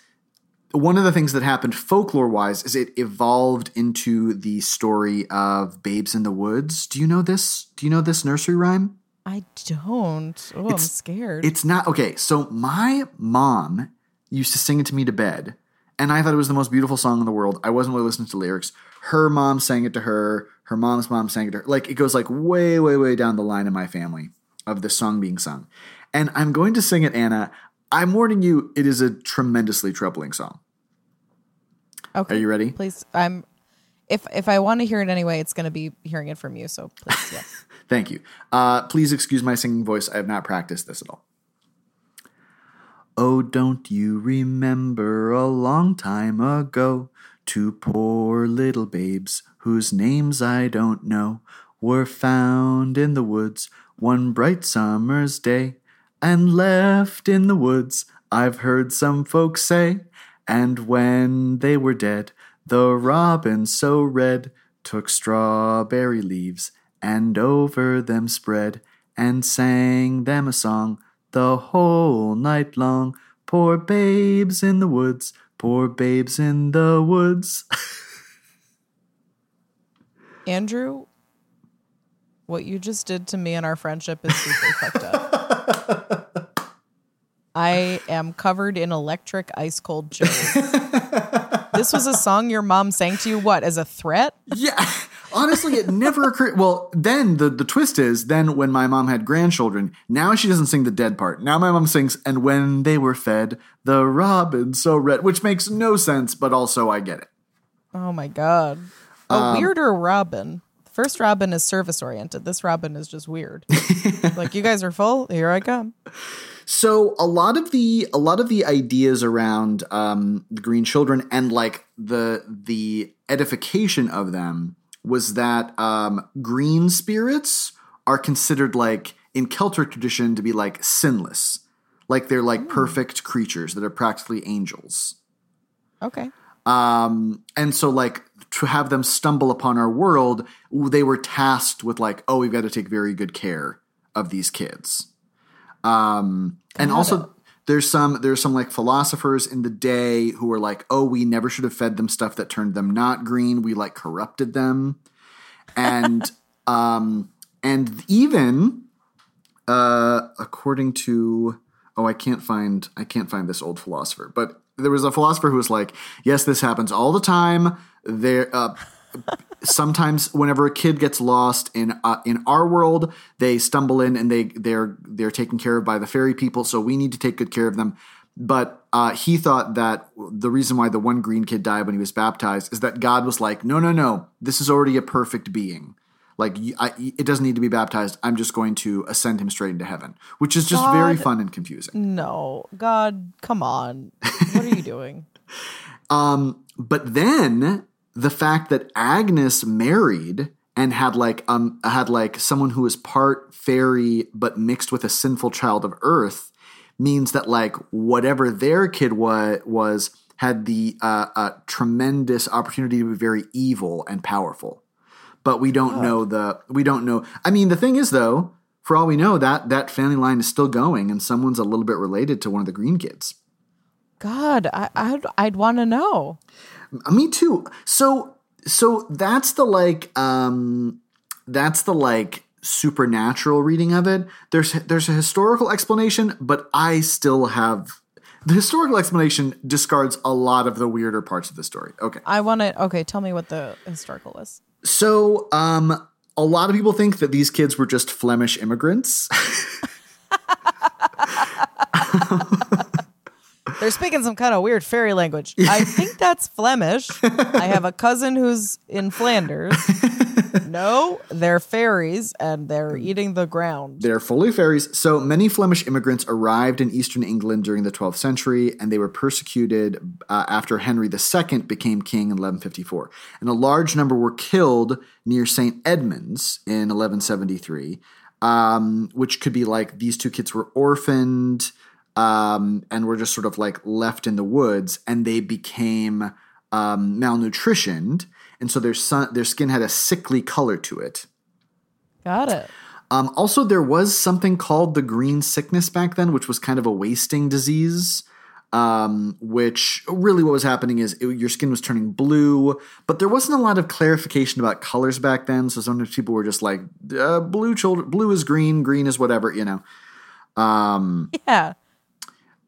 one 0.72 0.96
of 0.98 1.04
the 1.04 1.12
things 1.12 1.32
that 1.32 1.42
happened 1.42 1.74
folklore 1.74 2.28
wise 2.28 2.64
is 2.64 2.74
it 2.74 2.96
evolved 2.98 3.70
into 3.74 4.32
the 4.34 4.60
story 4.60 5.28
of 5.30 5.82
Babes 5.82 6.14
in 6.14 6.22
the 6.22 6.30
Woods. 6.30 6.86
Do 6.86 6.98
you 7.00 7.06
know 7.06 7.22
this? 7.22 7.66
Do 7.76 7.86
you 7.86 7.90
know 7.90 8.00
this 8.00 8.24
nursery 8.24 8.54
rhyme? 8.54 8.98
I 9.24 9.44
don't. 9.66 10.52
Oh, 10.56 10.70
I'm 10.70 10.78
scared. 10.78 11.44
It's 11.44 11.64
not 11.64 11.86
okay. 11.86 12.16
So 12.16 12.48
my 12.50 13.04
mom 13.18 13.90
used 14.30 14.52
to 14.52 14.58
sing 14.58 14.80
it 14.80 14.86
to 14.86 14.94
me 14.94 15.04
to 15.04 15.12
bed, 15.12 15.54
and 15.98 16.12
I 16.12 16.22
thought 16.22 16.32
it 16.34 16.38
was 16.38 16.48
the 16.48 16.54
most 16.54 16.70
beautiful 16.72 16.96
song 16.96 17.20
in 17.20 17.26
the 17.26 17.32
world. 17.32 17.60
I 17.62 17.70
wasn't 17.70 17.94
really 17.94 18.06
listening 18.06 18.28
to 18.28 18.36
lyrics. 18.36 18.72
Her 19.02 19.28
mom 19.30 19.60
sang 19.60 19.84
it 19.84 19.92
to 19.94 20.00
her. 20.00 20.48
Her 20.64 20.76
mom's 20.76 21.10
mom 21.10 21.28
sang 21.28 21.48
it 21.48 21.50
to 21.52 21.58
her. 21.58 21.64
Like 21.66 21.88
it 21.88 21.94
goes 21.94 22.14
like 22.14 22.26
way, 22.30 22.78
way, 22.78 22.96
way 22.96 23.16
down 23.16 23.36
the 23.36 23.42
line 23.42 23.66
in 23.66 23.72
my 23.72 23.86
family 23.86 24.30
of 24.66 24.82
this 24.82 24.96
song 24.96 25.20
being 25.20 25.38
sung. 25.38 25.66
And 26.14 26.30
I'm 26.34 26.52
going 26.52 26.74
to 26.74 26.82
sing 26.82 27.02
it, 27.02 27.14
Anna. 27.14 27.50
I'm 27.90 28.14
warning 28.14 28.42
you, 28.42 28.72
it 28.76 28.86
is 28.86 29.00
a 29.00 29.10
tremendously 29.10 29.92
troubling 29.92 30.32
song. 30.32 30.60
okay. 32.14 32.34
Are 32.34 32.38
you 32.38 32.48
ready? 32.48 32.72
Please, 32.72 33.04
I'm. 33.12 33.44
If 34.08 34.26
if 34.32 34.48
I 34.48 34.58
want 34.58 34.80
to 34.80 34.86
hear 34.86 35.00
it 35.00 35.08
anyway, 35.08 35.40
it's 35.40 35.52
going 35.54 35.64
to 35.64 35.70
be 35.70 35.92
hearing 36.04 36.28
it 36.28 36.36
from 36.36 36.56
you. 36.56 36.68
So 36.68 36.90
please, 37.00 37.32
yes. 37.32 37.64
Thank 37.88 38.10
you. 38.10 38.20
Uh, 38.50 38.82
please 38.82 39.12
excuse 39.12 39.42
my 39.42 39.54
singing 39.54 39.84
voice. 39.84 40.08
I 40.08 40.16
have 40.16 40.28
not 40.28 40.44
practiced 40.44 40.86
this 40.86 41.02
at 41.02 41.08
all. 41.08 41.24
Oh, 43.16 43.42
don't 43.42 43.90
you 43.90 44.18
remember 44.18 45.32
a 45.32 45.46
long 45.46 45.94
time 45.94 46.40
ago? 46.40 47.10
Two 47.46 47.72
poor 47.72 48.46
little 48.46 48.86
babes, 48.86 49.42
whose 49.58 49.92
names 49.92 50.40
I 50.40 50.68
don't 50.68 51.04
know, 51.04 51.40
were 51.80 52.06
found 52.06 52.96
in 52.96 53.14
the 53.14 53.22
woods 53.22 53.68
one 53.96 54.32
bright 54.32 54.64
summer's 54.64 55.38
day, 55.38 55.76
and 56.20 56.54
left 56.54 57.28
in 57.28 57.46
the 57.46 57.56
woods, 57.56 58.04
I've 58.30 58.58
heard 58.58 58.92
some 58.92 59.24
folks 59.24 59.64
say. 59.64 60.00
And 60.48 60.80
when 60.80 61.58
they 61.58 61.76
were 61.76 61.94
dead, 61.94 62.32
the 62.66 62.94
robin 62.94 63.66
so 63.66 64.02
red 64.02 64.50
took 64.82 65.08
strawberry 65.08 66.22
leaves 66.22 66.72
and 67.00 67.36
over 67.38 68.00
them 68.02 68.28
spread 68.28 68.80
and 69.16 69.44
sang 69.44 70.24
them 70.24 70.48
a 70.48 70.52
song 70.52 70.98
the 71.32 71.56
whole 71.56 72.34
night 72.34 72.76
long. 72.76 73.14
Poor 73.46 73.76
babes 73.76 74.62
in 74.62 74.78
the 74.80 74.88
woods, 74.88 75.32
poor 75.62 75.86
babes 75.86 76.40
in 76.40 76.72
the 76.72 77.00
woods. 77.00 77.64
Andrew, 80.48 81.06
what 82.46 82.64
you 82.64 82.80
just 82.80 83.06
did 83.06 83.28
to 83.28 83.36
me 83.36 83.54
and 83.54 83.64
our 83.64 83.76
friendship 83.76 84.18
is 84.24 84.34
super 84.34 84.72
fucked 84.80 85.04
up. 85.04 86.58
I 87.54 88.00
am 88.08 88.32
covered 88.32 88.76
in 88.76 88.90
electric 88.90 89.52
ice 89.56 89.78
cold 89.78 90.10
chills. 90.10 90.52
this 91.74 91.92
was 91.92 92.08
a 92.08 92.14
song 92.14 92.50
your 92.50 92.62
mom 92.62 92.90
sang 92.90 93.16
to 93.18 93.28
you, 93.28 93.38
what, 93.38 93.62
as 93.62 93.76
a 93.76 93.84
threat? 93.84 94.34
yeah. 94.56 94.84
Honestly, 95.34 95.74
it 95.74 95.88
never 95.90 96.24
occurred. 96.24 96.58
Well, 96.58 96.90
then 96.92 97.36
the, 97.38 97.48
the 97.50 97.64
twist 97.64 97.98
is 97.98 98.26
then 98.26 98.56
when 98.56 98.70
my 98.70 98.86
mom 98.86 99.08
had 99.08 99.24
grandchildren, 99.24 99.92
now 100.08 100.34
she 100.34 100.48
doesn't 100.48 100.66
sing 100.66 100.84
the 100.84 100.90
dead 100.90 101.16
part. 101.18 101.42
Now 101.42 101.58
my 101.58 101.70
mom 101.70 101.86
sings, 101.86 102.16
and 102.24 102.42
when 102.42 102.82
they 102.82 102.98
were 102.98 103.14
fed, 103.14 103.58
the 103.84 104.04
robin 104.06 104.74
so 104.74 104.96
red, 104.96 105.22
which 105.24 105.42
makes 105.42 105.68
no 105.70 105.96
sense, 105.96 106.34
but 106.34 106.52
also 106.52 106.90
I 106.90 107.00
get 107.00 107.18
it. 107.20 107.28
Oh 107.94 108.12
my 108.12 108.28
God. 108.28 108.78
A 109.30 109.34
Um, 109.34 109.58
weirder 109.58 109.92
Robin. 109.94 110.62
The 110.84 110.90
first 110.90 111.20
Robin 111.20 111.52
is 111.52 111.62
service 111.62 112.02
oriented. 112.02 112.44
This 112.44 112.62
Robin 112.64 112.96
is 112.96 113.08
just 113.08 113.28
weird. 113.28 113.64
like, 114.36 114.54
you 114.54 114.62
guys 114.62 114.82
are 114.82 114.92
full. 114.92 115.26
Here 115.28 115.50
I 115.50 115.60
come. 115.60 115.94
So 116.64 117.14
a 117.18 117.26
lot 117.26 117.56
of 117.56 117.70
the 117.72 118.06
a 118.14 118.18
lot 118.18 118.38
of 118.40 118.48
the 118.48 118.64
ideas 118.64 119.22
around 119.24 119.82
um, 119.90 120.46
the 120.50 120.60
Green 120.62 120.84
Children 120.84 121.26
and 121.32 121.50
like 121.50 121.86
the 121.98 122.44
the 122.48 123.12
edification 123.28 124.08
of 124.08 124.30
them 124.32 124.76
was 125.04 125.34
that 125.34 125.78
um, 125.78 126.28
green 126.40 126.88
spirits 126.88 127.72
are 128.06 128.18
considered 128.18 128.74
like 128.74 129.14
in 129.34 129.46
Celtic 129.46 129.90
tradition 129.90 130.34
to 130.36 130.42
be 130.42 130.52
like 130.52 130.82
sinless, 130.82 131.60
like 132.08 132.28
they're 132.28 132.42
like 132.42 132.68
perfect 132.68 133.24
creatures 133.24 133.74
that 133.74 133.84
are 133.84 133.90
practically 133.90 134.46
angels. 134.46 135.16
Okay. 136.00 136.30
Um, 136.66 137.44
and 137.56 137.74
so 137.74 137.90
like 137.90 138.22
to 138.50 138.66
have 138.66 138.90
them 138.90 139.02
stumble 139.02 139.50
upon 139.50 139.78
our 139.78 139.90
world, 139.90 140.46
they 140.70 141.02
were 141.02 141.16
tasked 141.16 141.82
with 141.82 141.98
like, 141.98 142.22
oh, 142.28 142.38
we've 142.38 142.52
got 142.52 142.62
to 142.62 142.70
take 142.70 142.88
very 142.88 143.14
good 143.14 143.32
care 143.34 143.80
of 144.14 144.28
these 144.28 144.50
kids. 144.50 145.12
Um, 145.82 146.58
and 146.76 146.92
also. 146.92 147.34
There's 147.66 147.88
some 147.88 148.20
there's 148.22 148.42
some 148.42 148.54
like 148.54 148.70
philosophers 148.70 149.46
in 149.46 149.62
the 149.62 149.70
day 149.70 150.30
who 150.30 150.46
were 150.46 150.58
like, 150.58 150.84
oh, 150.90 151.04
we 151.04 151.24
never 151.24 151.48
should 151.48 151.64
have 151.64 151.74
fed 151.74 151.96
them 151.96 152.08
stuff 152.08 152.34
that 152.36 152.48
turned 152.48 152.74
them 152.74 152.90
not 152.90 153.24
green. 153.24 153.62
We 153.62 153.74
like 153.74 153.94
corrupted 153.94 154.52
them, 154.52 154.98
and 155.76 156.30
um, 156.66 157.30
and 157.62 158.04
even 158.08 158.84
uh, 159.68 160.28
according 160.38 160.94
to 160.94 161.60
oh, 161.96 162.06
I 162.06 162.14
can't 162.14 162.42
find 162.42 162.88
I 162.96 163.04
can't 163.04 163.30
find 163.30 163.48
this 163.48 163.62
old 163.62 163.78
philosopher, 163.78 164.32
but 164.34 164.60
there 164.76 164.90
was 164.90 165.04
a 165.04 165.12
philosopher 165.12 165.50
who 165.50 165.56
was 165.56 165.70
like, 165.70 165.92
yes, 166.24 166.44
this 166.44 166.60
happens 166.60 166.90
all 166.90 167.12
the 167.12 167.20
time. 167.20 167.76
There. 168.04 168.54
Uh, 168.54 168.74
sometimes 169.64 170.32
whenever 170.34 170.66
a 170.66 170.72
kid 170.72 170.98
gets 170.98 171.20
lost 171.20 171.70
in 171.74 171.92
uh, 172.04 172.20
in 172.24 172.42
our 172.46 172.66
world 172.66 173.12
they 173.38 173.58
stumble 173.58 174.00
in 174.00 174.16
and 174.16 174.30
they 174.30 174.44
they're 174.54 174.96
they're 175.02 175.30
taken 175.30 175.58
care 175.58 175.76
of 175.78 175.84
by 175.84 175.98
the 175.98 176.06
fairy 176.06 176.34
people 176.34 176.64
so 176.64 176.80
we 176.80 176.96
need 176.96 177.12
to 177.12 177.18
take 177.18 177.36
good 177.36 177.50
care 177.50 177.66
of 177.66 177.76
them 177.76 177.96
but 178.36 178.86
uh, 178.94 179.14
he 179.14 179.36
thought 179.36 179.74
that 179.74 180.08
the 180.16 180.50
reason 180.50 180.76
why 180.76 180.88
the 180.88 180.98
one 180.98 181.20
green 181.20 181.44
kid 181.44 181.62
died 181.62 181.84
when 181.86 181.94
he 181.94 181.98
was 181.98 182.12
baptized 182.12 182.72
is 182.72 182.80
that 182.80 183.00
god 183.00 183.24
was 183.24 183.40
like 183.40 183.64
no 183.64 183.78
no 183.78 183.92
no 183.92 184.26
this 184.40 184.60
is 184.60 184.68
already 184.70 184.96
a 184.96 185.02
perfect 185.02 185.52
being 185.52 185.94
like 186.38 186.56
I 186.78 186.92
it 186.98 187.26
doesn't 187.26 187.44
need 187.44 187.54
to 187.56 187.60
be 187.60 187.68
baptized 187.68 188.18
i'm 188.22 188.36
just 188.36 188.52
going 188.54 188.74
to 188.76 189.04
ascend 189.08 189.40
him 189.40 189.50
straight 189.50 189.70
into 189.70 189.84
heaven 189.84 190.16
which 190.38 190.56
is 190.56 190.66
just 190.66 190.84
very 190.92 191.16
fun 191.16 191.40
and 191.40 191.52
confusing 191.52 192.14
No. 192.14 192.64
God, 192.76 193.32
come 193.42 193.62
on. 193.62 194.12
What 194.52 194.64
are 194.64 194.68
you 194.68 194.82
doing? 194.82 195.26
Um, 196.10 196.64
but 196.76 197.14
then 197.14 197.86
the 198.14 198.30
fact 198.30 198.70
that 198.70 198.90
Agnes 198.94 199.64
married 199.64 200.50
and 200.76 200.92
had 200.92 201.14
like 201.16 201.44
um 201.48 201.80
had 201.84 202.08
like 202.08 202.38
someone 202.38 202.70
who 202.70 202.82
was 202.82 202.96
part 202.96 203.54
fairy 203.54 204.26
but 204.32 204.58
mixed 204.58 204.90
with 204.90 205.04
a 205.04 205.08
sinful 205.08 205.50
child 205.50 205.84
of 205.84 205.94
earth 206.02 206.50
means 206.98 207.32
that 207.32 207.48
like 207.48 207.76
whatever 207.90 208.50
their 208.50 208.88
kid 208.88 209.12
wa- 209.12 209.58
was 209.66 210.10
had 210.36 210.66
the 210.66 210.96
uh, 211.02 211.26
uh, 211.36 211.50
tremendous 211.66 212.48
opportunity 212.48 212.98
to 212.98 213.10
be 213.10 213.16
very 213.16 213.44
evil 213.52 214.04
and 214.08 214.24
powerful. 214.24 214.82
But 215.44 215.60
we 215.60 215.72
don't 215.72 216.00
know 216.02 216.24
the 216.24 216.60
we 216.68 216.84
don't 216.84 217.04
know 217.04 217.24
i 217.44 217.50
mean 217.50 217.68
the 217.68 217.76
thing 217.76 217.96
is 217.96 218.10
though 218.10 218.52
for 218.82 218.96
all 218.96 219.06
we 219.06 219.16
know 219.16 219.38
that 219.38 219.68
that 219.68 219.90
family 219.90 220.16
line 220.16 220.40
is 220.40 220.48
still 220.48 220.68
going 220.68 221.10
and 221.10 221.22
someone's 221.22 221.58
a 221.58 221.64
little 221.64 221.84
bit 221.84 221.96
related 221.96 222.42
to 222.42 222.50
one 222.50 222.60
of 222.60 222.66
the 222.66 222.72
green 222.72 222.98
kids. 222.98 223.34
God, 224.18 224.68
I, 224.72 224.88
I'd, 224.94 225.26
I'd 225.36 225.56
want 225.56 225.78
to 225.78 225.86
know. 225.86 226.38
Me 227.10 227.28
too. 227.28 227.64
So 227.84 228.36
so 228.66 229.06
that's 229.10 229.52
the 229.52 229.64
like 229.64 230.16
um 230.18 231.00
that's 231.46 231.82
the 231.82 231.94
like 231.94 232.44
supernatural 232.62 233.62
reading 233.62 233.92
of 233.92 234.06
it. 234.06 234.26
There's 234.50 234.72
there's 234.72 235.08
a 235.08 235.12
historical 235.12 235.70
explanation, 235.70 236.36
but 236.40 236.68
I 236.72 237.00
still 237.00 237.46
have 237.46 238.00
the 238.44 238.54
historical 238.54 238.98
explanation 238.98 239.54
discards 239.66 240.18
a 240.24 240.34
lot 240.34 240.66
of 240.66 240.76
the 240.76 240.88
weirder 240.88 241.22
parts 241.22 241.50
of 241.50 241.56
the 241.56 241.64
story. 241.64 241.92
Okay. 242.00 242.20
I 242.26 242.40
want 242.40 242.60
to. 242.60 242.82
Okay, 242.84 243.04
tell 243.04 243.20
me 243.20 243.32
what 243.32 243.48
the 243.48 243.76
historical 243.86 244.38
is. 244.38 244.60
So 244.84 245.48
um 245.52 246.06
a 246.36 246.44
lot 246.44 246.70
of 246.70 246.76
people 246.76 246.92
think 246.92 247.18
that 247.18 247.30
these 247.32 247.50
kids 247.50 247.76
were 247.78 247.86
just 247.86 248.10
Flemish 248.10 248.58
immigrants. 248.58 249.28
They're 253.82 253.90
speaking 253.90 254.22
some 254.22 254.36
kind 254.36 254.54
of 254.54 254.62
weird 254.62 254.84
fairy 254.84 255.12
language. 255.12 255.56
I 255.58 255.80
think 255.84 256.16
that's 256.16 256.46
Flemish. 256.46 257.10
I 257.20 257.66
have 257.66 257.84
a 257.84 257.90
cousin 257.90 258.36
who's 258.36 258.78
in 258.86 259.10
Flanders. 259.10 259.74
no, 260.68 261.20
they're 261.30 261.58
fairies 261.58 262.32
and 262.38 262.68
they're 262.68 262.96
eating 262.96 263.34
the 263.34 263.44
ground. 263.44 264.02
They're 264.02 264.20
fully 264.20 264.52
fairies. 264.52 264.96
So 264.96 265.18
many 265.18 265.48
Flemish 265.48 265.84
immigrants 265.88 266.24
arrived 266.28 266.80
in 266.80 266.92
eastern 266.92 267.24
England 267.24 267.64
during 267.64 267.82
the 267.82 267.90
12th 267.90 268.14
century, 268.14 268.78
and 268.78 268.92
they 268.92 268.98
were 268.98 269.08
persecuted 269.08 269.98
uh, 270.28 270.44
after 270.46 270.78
Henry 270.78 271.08
II 271.08 271.58
became 271.62 272.02
king 272.02 272.30
in 272.30 272.36
1154. 272.36 273.10
And 273.40 273.48
a 273.48 273.52
large 273.52 273.96
number 273.96 274.14
were 274.14 274.34
killed 274.34 274.98
near 275.26 275.44
St. 275.44 275.82
Edmunds 275.84 276.60
in 276.68 276.90
1173, 276.90 277.98
um, 278.42 279.10
which 279.12 279.40
could 279.40 279.52
be 279.52 279.64
like 279.64 279.98
these 279.98 280.16
two 280.16 280.30
kids 280.30 280.54
were 280.54 280.68
orphaned 280.76 281.72
um, 282.16 282.84
and 282.90 283.06
were 283.06 283.16
just 283.16 283.34
sort 283.34 283.46
of 283.46 283.58
like 283.58 283.80
left 283.84 284.26
in 284.26 284.36
the 284.36 284.44
woods, 284.44 284.98
and 285.06 285.24
they 285.24 285.40
became 285.40 286.32
um, 286.70 287.20
malnutritioned, 287.20 288.26
and 288.60 288.70
so 288.70 288.80
their 288.80 288.94
their 289.32 289.44
skin 289.44 289.68
had 289.68 289.82
a 289.82 289.88
sickly 289.88 290.42
color 290.42 290.76
to 290.76 290.98
it. 290.98 291.26
Got 292.24 292.50
it. 292.50 292.70
Um, 293.10 293.30
also, 293.36 293.64
there 293.64 293.82
was 293.82 294.18
something 294.18 294.56
called 294.56 294.94
the 294.94 295.02
green 295.02 295.42
sickness 295.42 295.90
back 295.90 296.14
then, 296.14 296.32
which 296.32 296.48
was 296.48 296.58
kind 296.58 296.78
of 296.78 296.86
a 296.86 296.90
wasting 296.90 297.48
disease. 297.48 298.22
Um, 298.74 299.36
which 299.38 300.02
really 300.08 300.42
what 300.42 300.52
was 300.52 300.62
happening 300.62 300.98
is 300.98 301.12
it, 301.14 301.26
your 301.36 301.50
skin 301.50 301.68
was 301.68 301.82
turning 301.82 302.12
blue, 302.12 302.80
but 303.06 303.18
there 303.18 303.28
wasn't 303.28 303.60
a 303.60 303.62
lot 303.62 303.76
of 303.76 303.86
clarification 303.86 304.62
about 304.62 304.80
colors 304.80 305.18
back 305.18 305.44
then. 305.44 305.68
So 305.68 305.82
sometimes 305.82 306.14
people 306.14 306.32
were 306.32 306.42
just 306.42 306.62
like, 306.62 306.80
uh, 307.18 307.40
"Blue 307.40 307.74
children, 307.74 308.08
blue 308.08 308.30
is 308.30 308.44
green, 308.44 308.82
green 308.82 309.06
is 309.06 309.18
whatever," 309.18 309.52
you 309.52 309.66
know. 309.66 309.82
Um, 310.56 311.30
Yeah. 311.46 311.74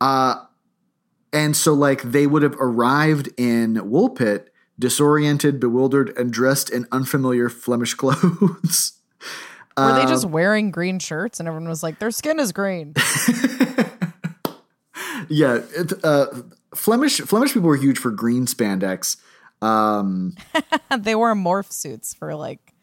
And 0.00 1.56
so 1.56 1.72
like 1.74 2.02
they 2.02 2.26
would 2.26 2.42
have 2.42 2.56
arrived 2.60 3.28
in 3.36 3.74
Woolpit 3.76 4.46
disoriented, 4.78 5.60
bewildered, 5.60 6.16
and 6.18 6.32
dressed 6.32 6.68
in 6.70 6.86
unfamiliar 6.90 7.48
Flemish 7.48 7.94
clothes. 8.00 8.92
Were 9.76 9.92
they 9.94 10.02
Um, 10.02 10.08
just 10.08 10.26
wearing 10.28 10.70
green 10.70 10.98
shirts 10.98 11.40
and 11.40 11.48
everyone 11.48 11.68
was 11.68 11.82
like, 11.82 11.98
their 11.98 12.10
skin 12.10 12.38
is 12.38 12.52
green? 12.52 12.94
yeah, 15.28 15.60
it, 15.76 15.92
uh, 16.04 16.26
Flemish 16.74 17.20
Flemish 17.20 17.52
people 17.54 17.68
were 17.68 17.76
huge 17.76 17.98
for 17.98 18.10
green 18.10 18.46
spandex. 18.46 19.16
Um, 19.62 20.36
they 20.98 21.14
wore 21.14 21.34
morph 21.34 21.72
suits 21.72 22.14
for 22.14 22.34
like, 22.34 22.74